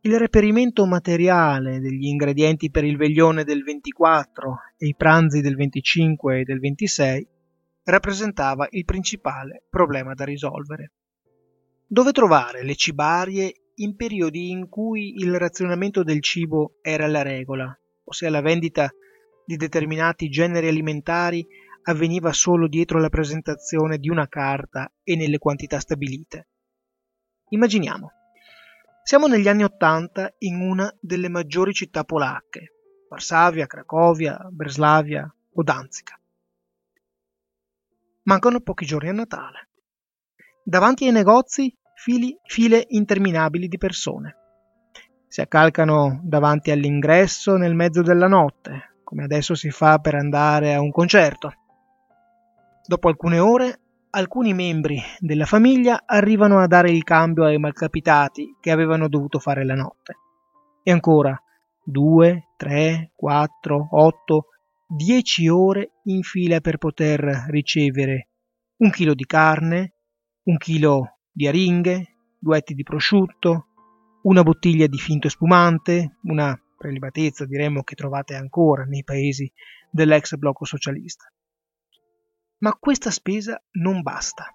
il 0.03 0.17
reperimento 0.17 0.87
materiale 0.87 1.81
degli 1.81 2.07
ingredienti 2.07 2.71
per 2.71 2.85
il 2.85 2.97
veglione 2.97 3.43
del 3.43 3.64
24 3.64 4.57
e 4.77 4.87
i 4.87 4.95
pranzi 4.95 5.41
del 5.41 5.57
25 5.57 6.38
e 6.38 6.45
del 6.45 6.61
26 6.61 7.29
rappresentava 7.83 8.69
il 8.71 8.85
principale 8.85 9.64
problema 9.69 10.14
da 10.14 10.25
risolvere. 10.25 10.93
Dove 11.88 12.12
trovare 12.12 12.62
le 12.62 12.77
cibarie 12.77 13.73
in 13.75 13.97
periodi 13.97 14.51
in 14.51 14.69
cui 14.69 15.14
il 15.17 15.37
razionamento 15.38 16.05
del 16.05 16.23
cibo 16.23 16.77
era 16.83 17.09
la 17.09 17.23
regola, 17.23 17.77
ossia 18.05 18.31
la 18.31 18.43
vendita 18.43 18.88
di 18.88 19.08
determinati 19.57 20.29
generi 20.29 20.69
alimentari 20.69 21.47
avveniva 21.83 22.33
solo 22.33 22.69
dietro 22.69 22.99
la 22.99 23.09
presentazione 23.09 23.99
di 23.99 24.09
una 24.09 24.29
carta 24.29 24.93
e 25.03 25.17
nelle 25.17 25.39
quantità 25.39 25.79
stabilite. 25.81 26.49
Immaginiamo, 27.51 28.13
siamo 29.03 29.27
negli 29.27 29.49
anni 29.49 29.65
Ottanta 29.65 30.35
in 30.39 30.61
una 30.61 30.95
delle 31.01 31.29
maggiori 31.29 31.73
città 31.73 32.05
polacche, 32.05 32.75
Varsavia, 33.09 33.67
Cracovia, 33.67 34.37
Breslavia 34.51 35.35
o 35.55 35.63
Danzica. 35.63 36.21
Mancano 38.25 38.61
pochi 38.61 38.85
giorni 38.85 39.09
a 39.09 39.13
Natale. 39.13 39.69
Davanti 40.63 41.07
ai 41.07 41.13
negozi 41.13 41.75
fili, 41.95 42.39
file 42.45 42.85
interminabili 42.89 43.67
di 43.67 43.79
persone. 43.79 44.37
Si 45.27 45.41
accalcano 45.41 46.21
davanti 46.23 46.71
all'ingresso 46.71 47.57
nel 47.57 47.75
mezzo 47.75 48.03
della 48.03 48.29
notte, 48.29 48.98
come 49.09 49.25
adesso 49.25 49.55
si 49.55 49.71
fa 49.71 49.99
per 50.01 50.14
andare 50.14 50.75
a 50.75 50.83
un 50.83 50.90
concerto. 50.90 51.51
Dopo 52.87 53.09
alcune 53.09 53.38
ore, 53.38 53.81
alcuni 54.11 54.53
membri 54.53 55.01
della 55.18 55.47
famiglia 55.47 56.03
arrivano 56.05 56.59
a 56.59 56.66
dare 56.66 56.90
il 56.90 57.05
cambio 57.05 57.47
ai 57.47 57.57
malcapitati 57.57 58.57
che 58.61 58.71
avevano 58.71 59.09
dovuto 59.09 59.38
fare 59.38 59.64
la 59.64 59.75
notte. 59.75 60.16
E 60.83 60.92
ancora 60.92 61.35
due, 61.83 62.49
tre, 62.59 63.12
quattro, 63.16 63.88
otto, 63.92 64.49
dieci 64.87 65.49
ore 65.49 65.92
in 66.05 66.23
fila 66.23 66.61
per 66.61 66.77
poter 66.77 67.47
ricevere 67.49 68.29
un 68.77 68.90
chilo 68.90 69.14
di 69.14 69.25
carne, 69.25 69.94
un 70.42 70.59
chilo 70.59 71.21
di 71.33 71.47
aringhe, 71.47 72.16
due 72.38 72.59
etti 72.59 72.75
di 72.75 72.83
prosciutto, 72.83 73.68
una 74.25 74.42
bottiglia 74.42 74.87
di 74.87 74.99
finto 74.99 75.31
spumante, 75.31 76.18
una 76.25 76.55
prelibatezza 76.79 77.45
diremmo 77.45 77.83
che 77.83 77.97
trovate 77.97 78.35
ancora 78.35 78.85
nei 78.85 79.05
paesi 79.05 79.53
dell'ex 79.91 80.37
blocco 80.37 80.64
socialista. 80.64 81.31
Ma 82.59 82.73
questa 82.75 83.11
spesa 83.11 83.61
non 83.73 84.01
basta. 84.01 84.47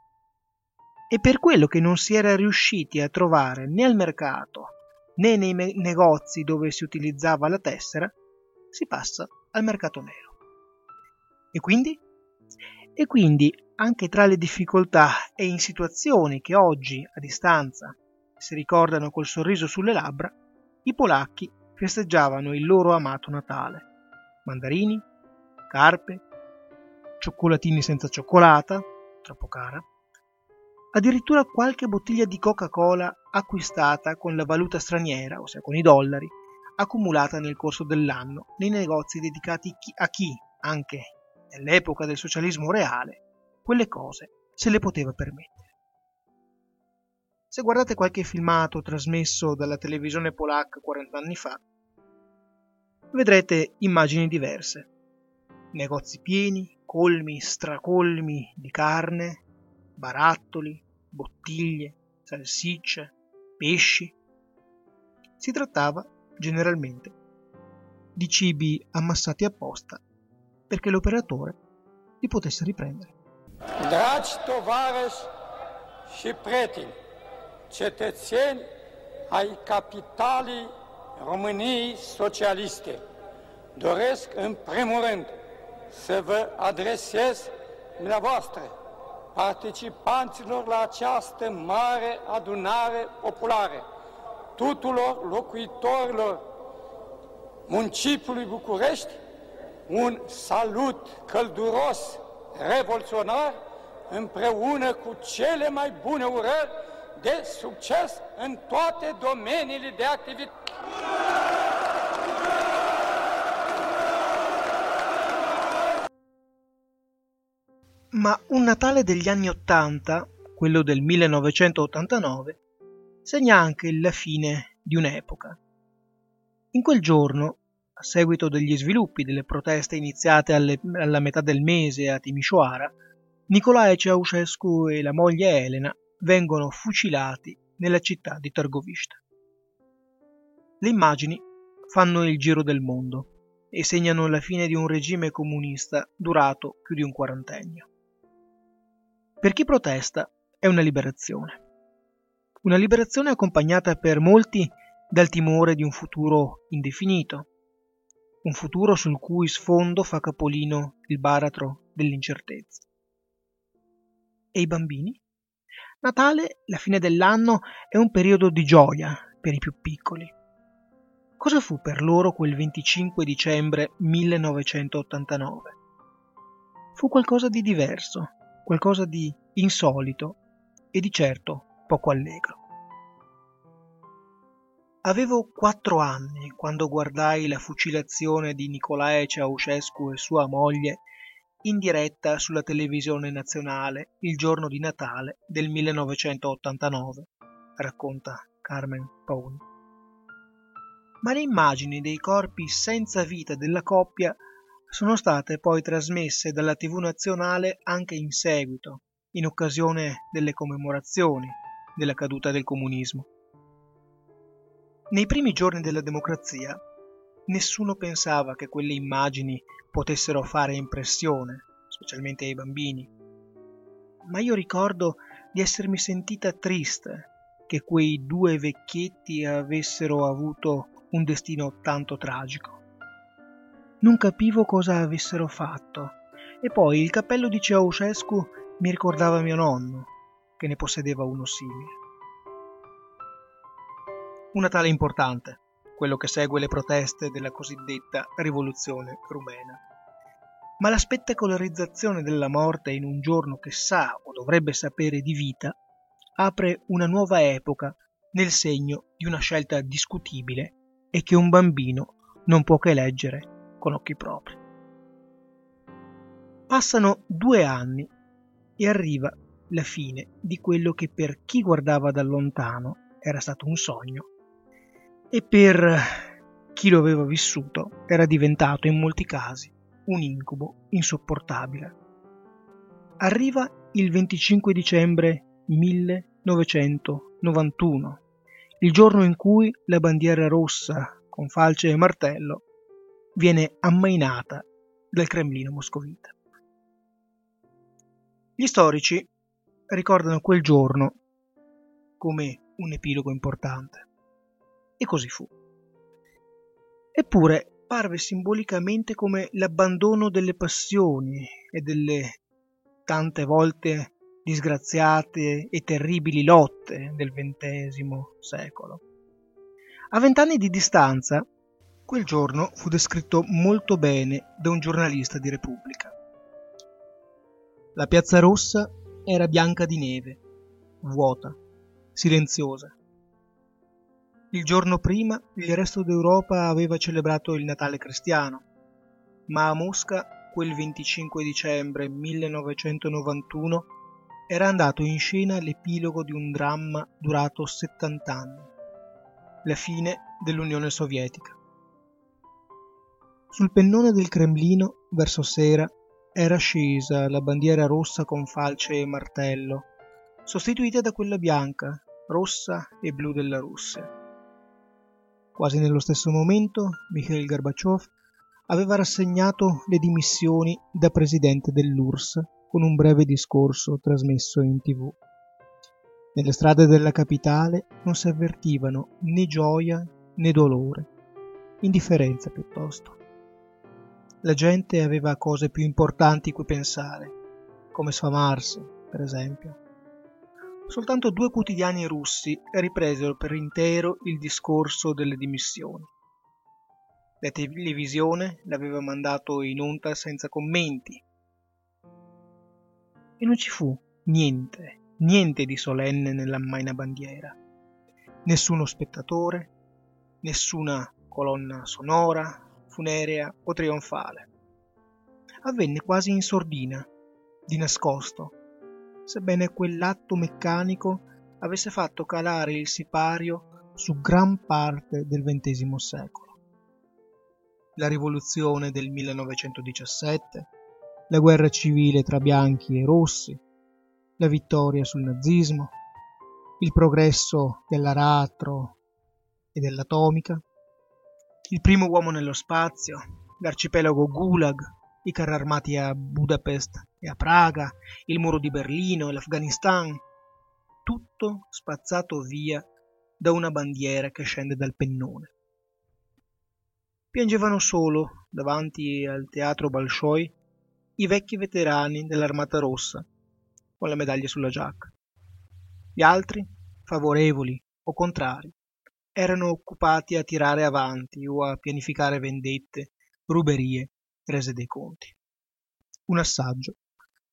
E 1.08 1.20
per 1.20 1.40
quello 1.40 1.68
che 1.68 1.80
non 1.80 1.98
si 1.98 2.16
era 2.16 2.36
riusciti 2.36 3.00
a 3.00 3.10
trovare 3.10 3.68
né 3.68 3.84
al 3.84 3.96
mercato 3.96 4.68
né 5.18 5.38
nei 5.38 5.54
me- 5.54 5.74
negozi 5.76 6.44
dove 6.44 6.72
si 6.72 6.84
utilizzava 6.84 7.48
la 7.48 7.60
tessera, 7.60 8.12
si 8.70 8.88
passa 8.88 9.28
al 9.52 9.64
mercato 9.64 10.02
nero. 10.02 10.38
E 11.52 11.60
quindi? 11.60 12.00
E 12.96 13.06
quindi, 13.06 13.54
anche 13.76 14.08
tra 14.08 14.26
le 14.26 14.38
difficoltà 14.38 15.10
e 15.36 15.46
in 15.46 15.60
situazioni 15.60 16.42
che 16.42 16.56
oggi, 16.56 17.04
a 17.04 17.20
distanza, 17.20 17.96
si 18.36 18.56
ricordano 18.56 19.12
col 19.12 19.26
sorriso 19.26 19.68
sulle 19.68 19.94
labbra, 19.94 20.34
i 20.84 20.96
polacchi 20.96 21.50
festeggiavano 21.84 22.54
il 22.54 22.66
loro 22.66 22.94
amato 22.94 23.30
Natale. 23.30 23.82
Mandarini, 24.46 24.98
carpe, 25.70 26.22
cioccolatini 27.20 27.82
senza 27.82 28.08
cioccolata, 28.08 28.82
troppo 29.22 29.50
cara, 29.50 29.84
addirittura 30.94 31.44
qualche 31.44 31.88
bottiglia 31.88 32.24
di 32.24 32.40
Coca-Cola 32.40 33.14
acquistata 33.32 34.16
con 34.16 34.38
la 34.38 34.46
valuta 34.46 34.80
straniera, 34.80 35.42
ossia 35.42 35.60
con 35.60 35.76
i 35.76 35.82
dollari, 35.82 36.28
accumulata 36.78 37.42
nel 37.42 37.58
corso 37.58 37.84
dell'anno 37.84 38.56
nei 38.60 38.70
negozi 38.70 39.20
dedicati 39.20 39.74
a 39.96 40.08
chi, 40.08 40.34
anche 40.62 41.02
nell'epoca 41.50 42.06
del 42.06 42.18
socialismo 42.18 42.72
reale, 42.72 43.60
quelle 43.62 43.90
cose 43.90 44.30
se 44.54 44.70
le 44.70 44.80
poteva 44.80 45.12
permettere. 45.12 45.52
Se 47.46 47.62
guardate 47.62 47.94
qualche 47.94 48.24
filmato 48.24 48.82
trasmesso 48.82 49.54
dalla 49.54 49.78
televisione 49.78 50.32
polacca 50.32 50.80
40 50.80 51.18
anni 51.18 51.36
fa, 51.36 51.60
vedrete 53.14 53.76
immagini 53.80 54.28
diverse. 54.28 54.88
Negozi 55.72 56.20
pieni, 56.20 56.80
colmi, 56.86 57.40
stracolmi 57.40 58.54
di 58.56 58.72
carne, 58.72 59.44
barattoli, 59.96 60.82
bottiglie, 61.10 61.94
salsicce, 62.24 63.14
pesci. 63.58 64.14
Si 65.38 65.52
trattava, 65.52 66.06
generalmente, 66.38 67.12
di 68.14 68.28
cibi 68.28 68.84
ammassati 68.92 69.46
apposta 69.46 70.00
perché 70.68 70.90
l'operatore 70.90 71.56
li 72.20 72.28
potesse 72.28 72.64
riprendere. 72.64 73.14
Dragi 73.58 74.32
tovarăși 74.46 75.22
și 76.20 76.34
prieteni, 76.34 76.94
cetățeni 77.70 78.60
ai 79.30 79.58
capitalii 79.66 80.68
României 81.26 81.96
socialiste, 81.96 83.00
doresc 83.74 84.30
în 84.36 84.56
primul 84.64 85.02
rând 85.10 85.26
să 85.90 86.22
vă 86.26 86.50
adresez 86.56 87.50
dumneavoastră, 87.98 88.62
participanților 89.34 90.68
la 90.68 90.80
această 90.82 91.50
mare 91.50 92.20
adunare 92.34 93.08
populară, 93.22 93.86
tuturor 94.56 95.30
locuitorilor 95.30 96.40
municipiului 97.66 98.46
București, 98.46 99.12
un 99.88 100.20
salut 100.26 101.08
călduros, 101.26 102.20
revoluționar, 102.70 103.54
împreună 104.10 104.94
cu 104.94 105.16
cele 105.22 105.70
mai 105.70 105.94
bune 106.06 106.26
urări 106.26 106.70
de 107.24 107.42
succes 107.60 108.22
în 108.38 108.58
toate 108.68 109.16
domeniile 109.20 109.94
de 109.98 110.04
activitate. 110.04 110.72
Ma 118.10 118.40
un 118.48 118.64
Natale 118.64 119.04
degli 119.04 119.30
anni 119.30 119.50
Ottanta, 119.50 120.28
quello 120.56 120.84
del 120.84 121.02
1989, 121.02 122.60
segna 123.22 123.58
anche 123.58 123.90
la 124.02 124.12
fine 124.12 124.78
di 124.82 124.96
un'epoca. 124.96 125.58
In 126.72 126.82
quel 126.82 127.00
giorno, 127.00 127.58
a 127.94 128.04
seguito 128.04 128.50
degli 128.50 128.78
sviluppi 128.78 129.24
delle 129.24 129.44
proteste 129.44 129.96
iniziate 129.96 130.54
alle, 130.54 130.80
alla 130.94 131.20
metà 131.20 131.42
del 131.42 131.62
mese 131.62 132.10
a 132.10 132.20
Timișoara, 132.20 132.94
Nicolae 133.46 133.96
Ceausescu 133.96 134.90
e 134.90 135.02
la 135.02 135.14
moglie 135.14 135.66
Elena 135.66 135.96
vengono 136.24 136.70
fucilati 136.70 137.58
nella 137.78 138.00
città 138.00 138.38
di 138.40 138.52
Targovista. 138.52 139.16
Le 140.80 140.90
immagini 140.90 141.40
fanno 141.90 142.28
il 142.28 142.38
giro 142.38 142.64
del 142.64 142.80
mondo 142.80 143.68
e 143.70 143.84
segnano 143.84 144.28
la 144.28 144.40
fine 144.40 144.68
di 144.68 144.76
un 144.76 144.88
regime 144.88 145.32
comunista 145.32 146.10
durato 146.16 146.78
più 146.82 146.96
di 146.96 147.04
un 147.04 147.12
quarantennio. 147.12 147.90
Per 149.40 149.52
chi 149.52 149.66
protesta 149.66 150.32
è 150.58 150.68
una 150.68 150.82
liberazione. 150.82 151.62
Una 152.62 152.78
liberazione 152.78 153.30
accompagnata 153.30 153.96
per 153.96 154.20
molti 154.20 154.70
dal 155.10 155.28
timore 155.28 155.76
di 155.76 155.84
un 155.84 155.92
futuro 155.92 156.66
indefinito, 156.70 157.48
un 158.44 158.54
futuro 158.54 158.96
sul 158.96 159.20
cui 159.20 159.48
sfondo 159.50 160.04
fa 160.04 160.22
capolino 160.22 161.00
il 161.08 161.20
baratro 161.20 161.90
dell'incertezza. 161.94 162.82
E 164.52 164.62
i 164.62 164.68
bambini? 164.68 165.20
Natale, 166.04 166.58
la 166.66 166.76
fine 166.76 167.00
dell'anno, 167.00 167.62
è 167.88 167.96
un 167.96 168.12
periodo 168.12 168.50
di 168.50 168.66
gioia 168.66 169.18
per 169.40 169.54
i 169.54 169.58
più 169.58 169.80
piccoli. 169.80 170.30
Cosa 171.38 171.62
fu 171.62 171.80
per 171.80 172.02
loro 172.02 172.34
quel 172.34 172.58
25 172.58 173.24
dicembre 173.24 173.94
1989? 174.00 175.62
Fu 176.96 177.08
qualcosa 177.08 177.48
di 177.48 177.62
diverso, 177.62 178.32
qualcosa 178.66 179.06
di 179.06 179.34
insolito 179.54 180.36
e 180.92 181.00
di 181.00 181.10
certo 181.10 181.86
poco 181.88 182.12
allegro. 182.12 182.58
Avevo 185.04 185.50
quattro 185.56 186.00
anni 186.00 186.50
quando 186.50 186.90
guardai 186.90 187.48
la 187.48 187.60
fucilazione 187.60 188.54
di 188.54 188.68
Nicolae 188.68 189.26
Ceausescu 189.26 190.12
e 190.12 190.18
sua 190.18 190.50
moglie 190.50 191.00
in 191.66 191.78
diretta 191.78 192.40
sulla 192.40 192.62
televisione 192.62 193.32
nazionale 193.32 194.16
il 194.20 194.36
giorno 194.36 194.68
di 194.68 194.80
Natale 194.80 195.38
del 195.48 195.70
1989, 195.70 197.28
racconta 197.78 198.46
Carmen 198.62 199.08
Pauni. 199.26 199.58
Ma 201.22 201.32
le 201.32 201.40
immagini 201.40 202.02
dei 202.02 202.18
corpi 202.18 202.68
senza 202.68 203.24
vita 203.24 203.56
della 203.56 203.82
coppia 203.82 204.36
sono 204.90 205.16
state 205.16 205.58
poi 205.58 205.82
trasmesse 205.82 206.52
dalla 206.52 206.76
TV 206.76 206.98
nazionale 206.98 207.80
anche 207.84 208.16
in 208.16 208.32
seguito, 208.32 209.04
in 209.32 209.46
occasione 209.46 210.28
delle 210.32 210.52
commemorazioni 210.52 211.48
della 211.96 212.14
caduta 212.14 212.52
del 212.52 212.66
comunismo. 212.66 213.26
Nei 215.12 215.26
primi 215.26 215.54
giorni 215.54 215.80
della 215.80 216.02
democrazia 216.02 216.78
nessuno 217.46 217.96
pensava 217.96 218.56
che 218.56 218.68
quelle 218.68 218.94
immagini 218.94 219.62
potessero 219.92 220.44
fare 220.44 220.76
impressione, 220.76 221.66
specialmente 221.88 222.46
ai 222.46 222.54
bambini. 222.54 223.10
Ma 224.26 224.40
io 224.40 224.56
ricordo 224.56 225.18
di 225.52 225.62
essermi 225.62 225.98
sentita 225.98 226.52
triste 226.52 227.30
che 227.68 227.82
quei 227.82 228.26
due 228.26 228.58
vecchietti 228.58 229.46
avessero 229.46 230.26
avuto 230.26 231.08
un 231.12 231.24
destino 231.24 231.80
tanto 231.82 232.18
tragico. 232.18 232.82
Non 234.00 234.18
capivo 234.18 234.66
cosa 234.66 235.00
avessero 235.00 235.48
fatto. 235.48 236.12
E 236.62 236.70
poi 236.70 237.02
il 237.02 237.10
cappello 237.10 237.50
di 237.50 237.60
Ceausescu 237.60 238.48
mi 238.80 238.90
ricordava 238.90 239.42
mio 239.42 239.56
nonno, 239.56 240.06
che 240.58 240.68
ne 240.68 240.76
possedeva 240.76 241.24
uno 241.24 241.46
simile. 241.46 241.90
Una 244.54 244.70
tale 244.70 244.88
importante, 244.88 245.60
quello 246.04 246.18
che 246.18 246.28
segue 246.28 246.60
le 246.60 246.68
proteste 246.68 247.30
della 247.30 247.52
cosiddetta 247.52 248.28
rivoluzione 248.36 249.20
rumena. 249.30 249.80
Ma 250.80 250.90
la 250.90 250.98
spettacolarizzazione 250.98 252.24
della 252.24 252.50
morte 252.50 252.92
in 252.92 253.06
un 253.06 253.22
giorno 253.22 253.58
che 253.58 253.72
sa 253.72 254.14
o 254.22 254.34
dovrebbe 254.34 254.74
sapere 254.74 255.22
di 255.22 255.32
vita 255.32 255.74
apre 256.36 256.82
una 256.88 257.06
nuova 257.06 257.42
epoca 257.42 257.96
nel 258.34 258.50
segno 258.50 259.14
di 259.16 259.26
una 259.26 259.38
scelta 259.38 259.80
discutibile 259.80 260.74
e 261.10 261.24
che 261.24 261.38
un 261.38 261.48
bambino 261.48 262.16
non 262.48 262.66
può 262.66 262.78
che 262.80 262.94
leggere 262.94 263.78
con 263.80 263.94
occhi 263.94 264.18
propri. 264.18 264.58
Passano 266.68 267.24
due 267.28 267.64
anni 267.64 268.06
e 268.76 268.88
arriva 268.90 269.32
la 269.70 269.84
fine 269.84 270.32
di 270.42 270.58
quello 270.58 270.92
che 270.92 271.08
per 271.08 271.46
chi 271.46 271.62
guardava 271.62 272.12
da 272.12 272.24
lontano 272.24 273.16
era 273.22 273.40
stato 273.40 273.66
un 273.68 273.78
sogno 273.78 274.32
e 275.34 275.42
per 275.42 275.98
chi 276.74 276.90
lo 276.90 277.00
aveva 277.00 277.24
vissuto 277.24 278.04
era 278.06 278.28
diventato 278.28 278.86
in 278.86 279.00
molti 279.00 279.26
casi 279.26 279.74
un 280.06 280.22
incubo 280.22 280.86
insopportabile. 280.90 281.96
Arriva 283.18 283.68
il 283.94 284.12
25 284.12 284.74
dicembre 284.74 285.64
1991, 285.66 288.20
il 288.82 288.92
giorno 288.92 289.24
in 289.24 289.36
cui 289.36 289.74
la 289.86 290.00
bandiera 290.00 290.48
rossa 290.48 291.20
con 291.30 291.50
falce 291.50 291.90
e 291.90 291.96
martello 291.96 292.62
viene 293.34 293.78
ammainata 293.80 294.64
dal 295.10 295.26
Cremlino 295.26 295.72
moscovita. 295.72 296.30
Gli 298.54 298.68
storici 298.68 299.28
ricordano 299.88 300.42
quel 300.42 300.62
giorno 300.62 301.16
come 302.20 302.74
un 302.76 302.92
epilogo 302.92 303.32
importante. 303.32 304.10
E 305.04 305.06
così 305.06 305.28
fu. 305.28 305.46
Eppure 307.12 307.84
parve 307.86 308.18
simbolicamente 308.18 309.16
come 309.16 309.50
l'abbandono 309.52 310.30
delle 310.30 310.56
passioni 310.56 311.46
e 311.70 311.82
delle 311.82 312.40
tante 313.04 313.44
volte 313.44 314.14
disgraziate 314.44 315.68
e 315.70 315.80
terribili 315.82 316.46
lotte 316.46 317.12
del 317.16 317.34
XX 317.34 318.40
secolo. 318.40 319.02
A 320.12 320.20
vent'anni 320.20 320.56
di 320.56 320.70
distanza, 320.70 321.46
Quel 322.06 322.26
giorno 322.26 322.70
fu 322.74 322.90
descritto 322.90 323.44
molto 323.48 323.98
bene 323.98 324.56
da 324.62 324.70
un 324.70 324.80
giornalista 324.80 325.40
di 325.40 325.50
Repubblica. 325.50 326.12
La 327.96 328.08
piazza 328.08 328.40
rossa 328.40 328.90
era 329.24 329.48
bianca 329.48 329.86
di 329.86 329.98
neve, 329.98 330.40
vuota, 331.00 331.56
silenziosa. 332.12 332.94
Il 334.54 334.64
giorno 334.64 335.00
prima 335.00 335.42
il 335.56 335.76
resto 335.76 336.04
d'Europa 336.04 336.68
aveva 336.68 336.98
celebrato 336.98 337.56
il 337.56 337.64
Natale 337.64 337.98
cristiano, 337.98 338.62
ma 339.48 339.70
a 339.70 339.74
Mosca 339.74 340.52
quel 340.54 340.76
25 340.76 341.44
dicembre 341.44 342.08
1991 342.08 343.86
era 344.48 344.68
andato 344.68 345.02
in 345.02 345.18
scena 345.18 345.60
l'epilogo 345.60 346.24
di 346.24 346.34
un 346.34 346.52
dramma 346.52 347.04
durato 347.18 347.66
70 347.66 348.32
anni, 348.32 348.62
la 349.64 349.74
fine 349.74 350.18
dell'Unione 350.46 350.92
Sovietica. 350.92 351.58
Sul 353.50 353.72
pennone 353.72 354.12
del 354.12 354.30
Cremlino, 354.30 355.08
verso 355.10 355.42
sera, 355.42 355.90
era 356.32 356.58
scesa 356.58 357.28
la 357.28 357.42
bandiera 357.42 357.88
rossa 357.88 358.24
con 358.24 358.46
falce 358.46 359.00
e 359.00 359.06
martello, 359.08 359.86
sostituita 360.44 361.02
da 361.02 361.12
quella 361.12 361.40
bianca, 361.40 362.00
rossa 362.28 362.88
e 363.02 363.12
blu 363.14 363.34
della 363.34 363.58
Russia. 363.58 364.22
Quasi 365.54 365.80
nello 365.80 366.00
stesso 366.00 366.32
momento, 366.32 366.90
Mikhail 367.12 367.46
Gorbaciov 367.46 368.04
aveva 368.68 368.96
rassegnato 368.96 369.84
le 369.88 370.00
dimissioni 370.00 370.76
da 370.92 371.12
presidente 371.12 371.72
dell'URSS 371.72 372.42
con 372.72 372.82
un 372.82 372.96
breve 372.96 373.24
discorso 373.24 374.00
trasmesso 374.02 374.62
in 374.62 374.82
tv. 374.82 375.14
Nelle 376.34 376.52
strade 376.52 376.88
della 376.88 377.12
capitale 377.12 377.86
non 378.04 378.16
si 378.16 378.30
avvertivano 378.30 379.20
né 379.20 379.46
gioia 379.46 380.04
né 380.38 380.52
dolore, 380.52 381.08
indifferenza 381.82 382.50
piuttosto. 382.50 383.18
La 384.42 384.56
gente 384.56 385.04
aveva 385.04 385.38
cose 385.38 385.70
più 385.70 385.84
importanti 385.84 386.52
cui 386.52 386.66
pensare, 386.66 387.32
come 387.92 388.12
sfamarsi, 388.12 388.84
per 389.08 389.22
esempio. 389.22 389.83
Soltanto 390.94 391.32
due 391.32 391.50
quotidiani 391.50 392.06
russi 392.06 392.56
ripresero 392.72 393.36
per 393.36 393.52
intero 393.54 394.18
il 394.26 394.38
discorso 394.38 395.12
delle 395.16 395.36
dimissioni. 395.38 396.04
La 397.40 397.50
televisione 397.50 398.62
l'aveva 398.66 399.02
mandato 399.02 399.64
in 399.64 399.82
onda 399.82 400.14
senza 400.14 400.50
commenti. 400.50 401.20
E 403.38 403.44
non 403.44 403.56
ci 403.56 403.72
fu 403.72 404.00
niente, 404.26 405.16
niente 405.18 405.66
di 405.66 405.78
solenne 405.78 406.32
nell'ammaina 406.32 406.94
bandiera. 406.94 407.58
Nessuno 408.44 408.86
spettatore, 408.86 409.70
nessuna 410.42 411.12
colonna 411.28 411.86
sonora, 411.86 412.86
funerea 412.86 413.52
o 413.64 413.74
trionfale. 413.74 414.50
Avvenne 415.64 416.02
quasi 416.02 416.30
in 416.30 416.44
sordina, 416.44 417.04
di 417.66 417.78
nascosto, 417.78 418.63
sebbene 419.26 419.70
quell'atto 419.70 420.36
meccanico 420.36 421.22
avesse 421.60 421.90
fatto 421.90 422.26
calare 422.26 422.74
il 422.74 422.88
sipario 422.88 423.92
su 423.96 424.20
gran 424.20 424.66
parte 424.66 425.26
del 425.26 425.44
XX 425.44 425.96
secolo. 425.96 426.52
La 427.96 428.08
rivoluzione 428.08 428.92
del 428.92 429.10
1917, 429.10 430.68
la 431.30 431.40
guerra 431.40 431.70
civile 431.70 432.24
tra 432.24 432.40
bianchi 432.40 433.00
e 433.00 433.06
rossi, 433.06 433.58
la 434.38 434.48
vittoria 434.48 435.04
sul 435.04 435.22
nazismo, 435.22 435.90
il 436.80 436.92
progresso 436.92 437.84
dell'aratro 437.88 438.98
e 439.72 439.80
dell'atomica, 439.80 440.60
il 441.70 441.82
primo 441.82 442.08
uomo 442.08 442.30
nello 442.30 442.54
spazio, 442.54 443.20
l'arcipelago 443.62 444.28
Gulag, 444.28 444.82
i 445.24 445.32
carri 445.32 445.54
armati 445.54 445.96
a 445.96 446.14
Budapest 446.14 447.02
e 447.20 447.30
a 447.30 447.36
Praga, 447.36 447.92
il 448.26 448.40
muro 448.40 448.60
di 448.60 448.70
Berlino 448.70 449.30
e 449.30 449.34
l'Afghanistan, 449.34 450.14
tutto 451.04 451.68
spazzato 451.70 452.42
via 452.42 452.86
da 453.38 453.52
una 453.52 453.72
bandiera 453.72 454.32
che 454.32 454.44
scende 454.44 454.76
dal 454.76 454.96
pennone. 454.96 455.52
Piangevano 457.30 457.80
solo, 457.80 458.48
davanti 458.50 459.26
al 459.26 459.48
teatro 459.50 459.90
Bolshoi, 459.90 460.52
i 461.16 461.28
vecchi 461.28 461.58
veterani 461.58 462.26
dell'Armata 462.26 462.80
Rossa, 462.80 463.26
con 463.98 464.10
la 464.10 464.16
medaglia 464.16 464.48
sulla 464.48 464.70
giacca. 464.70 465.12
Gli 466.14 466.22
altri, 466.22 466.66
favorevoli 467.04 467.82
o 468.04 468.14
contrari, 468.14 468.72
erano 469.32 469.70
occupati 469.70 470.36
a 470.36 470.44
tirare 470.44 470.84
avanti 470.84 471.48
o 471.48 471.64
a 471.66 471.76
pianificare 471.78 472.40
vendette, 472.40 473.14
ruberie, 473.46 474.12
rese 474.45 474.73
dei 474.73 474.87
conti. 474.87 475.35
Un 476.27 476.39
assaggio 476.39 476.97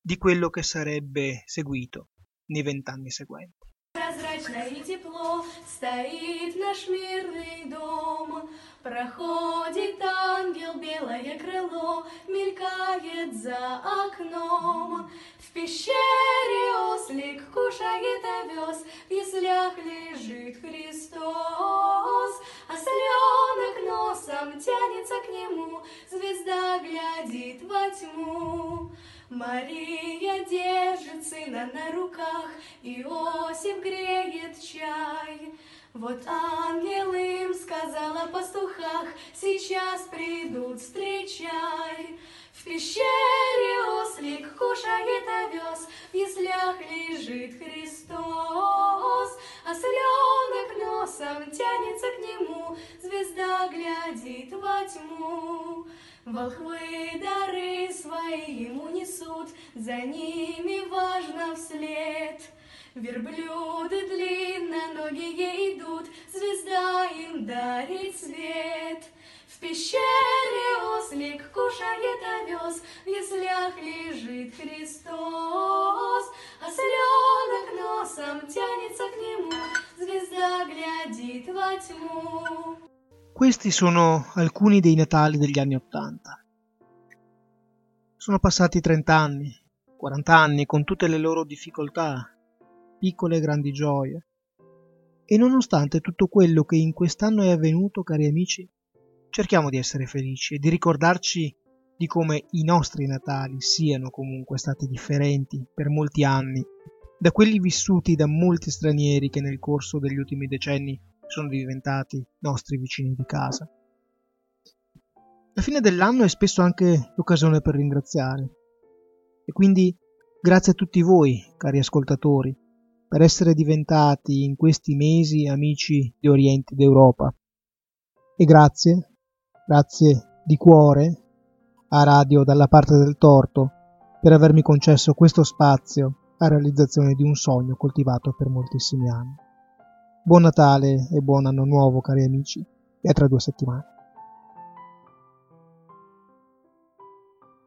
di 0.00 0.16
quello 0.18 0.50
che 0.50 0.62
sarebbe 0.62 1.42
seguito 1.46 2.10
nei 2.46 2.62
vent'anni 2.62 3.10
seguenti. 3.10 3.66
Прозрачное 3.96 4.68
и 4.68 4.82
тепло 4.82 5.42
стоит 5.66 6.54
наш 6.56 6.86
мирный 6.86 7.64
дом. 7.64 8.50
Проходит 8.82 10.00
ангел, 10.02 10.78
белое 10.78 11.38
крыло 11.38 12.06
мелькает 12.28 13.34
за 13.34 13.76
окном. 14.04 15.10
В 15.38 15.50
пещере 15.52 16.64
ослик 16.92 17.50
кушает 17.50 18.24
овес, 18.42 18.84
в 19.08 19.10
яслях 19.10 19.78
лежит 19.78 20.60
Христос. 20.60 21.49
Звезда 26.41 26.79
глядит 26.79 27.61
во 27.63 27.89
тьму. 27.89 28.91
Мария 29.29 30.43
держит 30.45 31.25
сына 31.25 31.69
на 31.73 31.91
руках, 31.95 32.49
Иосиф 32.83 33.81
греет 33.81 34.59
чай. 34.61 35.53
Вот 35.93 36.25
ангел 36.25 37.13
им 37.13 37.53
сказал 37.53 38.17
о 38.17 38.27
пастухах, 38.27 39.07
Сейчас 39.33 40.03
придут, 40.03 40.79
встречай. 40.79 42.17
В 42.53 42.63
пещере 42.63 44.01
ослик 44.01 44.55
кушает 44.55 45.23
овес, 45.27 45.89
В 46.13 46.15
яслях 46.15 46.79
лежит 46.79 47.61
Христос. 47.61 49.37
Осленок 49.65 50.77
носом 50.81 51.51
тянется 51.51 52.07
к 52.07 52.19
нему, 52.19 52.77
Звезда 53.01 53.67
глядит 53.67 54.53
во 54.53 54.85
тьму. 54.85 55.87
Волхвы 56.23 57.19
дары 57.21 57.91
свои 57.93 58.63
ему 58.63 58.87
несут, 58.91 59.49
За 59.75 59.97
ними 59.97 60.87
важно 60.87 61.53
вслед. 61.53 62.41
Верблюды 62.94 64.06
длинноногие 64.08 65.74
идут, 65.74 66.06
Звезда 66.32 67.06
им 67.06 67.44
дарит 67.44 68.16
свет. 68.18 69.04
В 69.46 69.58
пещере 69.58 70.68
ослик 70.96 71.50
кушает 71.52 72.22
овес, 72.40 72.82
В 73.04 73.08
яслях 73.08 73.76
лежит 73.76 74.54
Христос. 74.54 76.24
Осленок 76.60 77.68
носом 77.78 78.40
тянется 78.48 79.04
к 79.10 79.16
нему, 79.16 79.52
Звезда 79.98 80.64
глядит 80.64 81.46
во 81.48 81.76
тьму. 81.76 82.78
Questi 83.34 83.70
sono 83.70 84.24
alcuni 84.34 84.80
dei 84.80 84.94
Natali 84.94 85.36
degli 85.36 85.58
anni 85.58 85.74
Ottanta. 85.74 86.42
Sono 88.16 88.38
passati 88.38 88.80
30 88.80 89.14
anni, 89.14 89.54
40 89.98 90.34
anni, 90.34 90.64
con 90.64 90.84
tutte 90.84 91.06
le 91.06 91.18
loro 91.18 91.44
difficoltà, 91.44 92.30
piccole 93.01 93.37
e 93.37 93.39
grandi 93.39 93.71
gioie. 93.71 94.27
E 95.25 95.37
nonostante 95.37 96.01
tutto 96.01 96.27
quello 96.27 96.63
che 96.63 96.75
in 96.75 96.93
quest'anno 96.93 97.41
è 97.41 97.49
avvenuto, 97.49 98.03
cari 98.03 98.27
amici, 98.27 98.69
cerchiamo 99.31 99.71
di 99.71 99.77
essere 99.77 100.05
felici 100.05 100.53
e 100.53 100.59
di 100.59 100.69
ricordarci 100.69 101.55
di 101.97 102.05
come 102.05 102.45
i 102.51 102.63
nostri 102.63 103.07
Natali 103.07 103.59
siano 103.59 104.11
comunque 104.11 104.59
stati 104.59 104.85
differenti 104.85 105.65
per 105.73 105.89
molti 105.89 106.23
anni 106.23 106.63
da 107.17 107.31
quelli 107.31 107.59
vissuti 107.59 108.13
da 108.13 108.27
molti 108.27 108.69
stranieri 108.69 109.29
che 109.29 109.41
nel 109.41 109.57
corso 109.57 109.97
degli 109.97 110.17
ultimi 110.17 110.45
decenni 110.45 110.99
sono 111.25 111.47
diventati 111.47 112.23
nostri 112.39 112.77
vicini 112.77 113.15
di 113.15 113.23
casa. 113.25 113.67
La 115.53 115.61
fine 115.63 115.79
dell'anno 115.79 116.23
è 116.23 116.29
spesso 116.29 116.61
anche 116.61 117.13
l'occasione 117.15 117.61
per 117.61 117.75
ringraziare. 117.75 118.49
E 119.43 119.51
quindi 119.53 119.95
grazie 120.39 120.73
a 120.73 120.75
tutti 120.75 121.01
voi, 121.01 121.43
cari 121.57 121.79
ascoltatori, 121.79 122.55
per 123.11 123.21
essere 123.21 123.53
diventati 123.53 124.45
in 124.45 124.55
questi 124.55 124.95
mesi 124.95 125.45
amici 125.45 126.15
di 126.17 126.29
Oriente 126.29 126.75
d'Europa. 126.75 127.29
E 128.37 128.45
grazie, 128.45 129.17
grazie 129.67 130.41
di 130.45 130.55
cuore 130.55 131.21
a 131.89 132.03
Radio 132.05 132.45
dalla 132.45 132.69
parte 132.69 132.97
del 132.97 133.17
torto 133.17 133.69
per 134.21 134.31
avermi 134.31 134.61
concesso 134.61 135.13
questo 135.13 135.43
spazio 135.43 136.35
a 136.37 136.47
realizzazione 136.47 137.13
di 137.13 137.23
un 137.23 137.35
sogno 137.35 137.75
coltivato 137.75 138.33
per 138.33 138.47
moltissimi 138.47 139.09
anni. 139.09 139.35
Buon 140.23 140.43
Natale 140.43 141.09
e 141.11 141.19
buon 141.19 141.47
anno 141.47 141.65
nuovo 141.65 141.99
cari 141.99 142.23
amici 142.23 142.65
e 143.01 143.09
a 143.09 143.11
tra 143.11 143.27
due 143.27 143.41
settimane. 143.41 143.90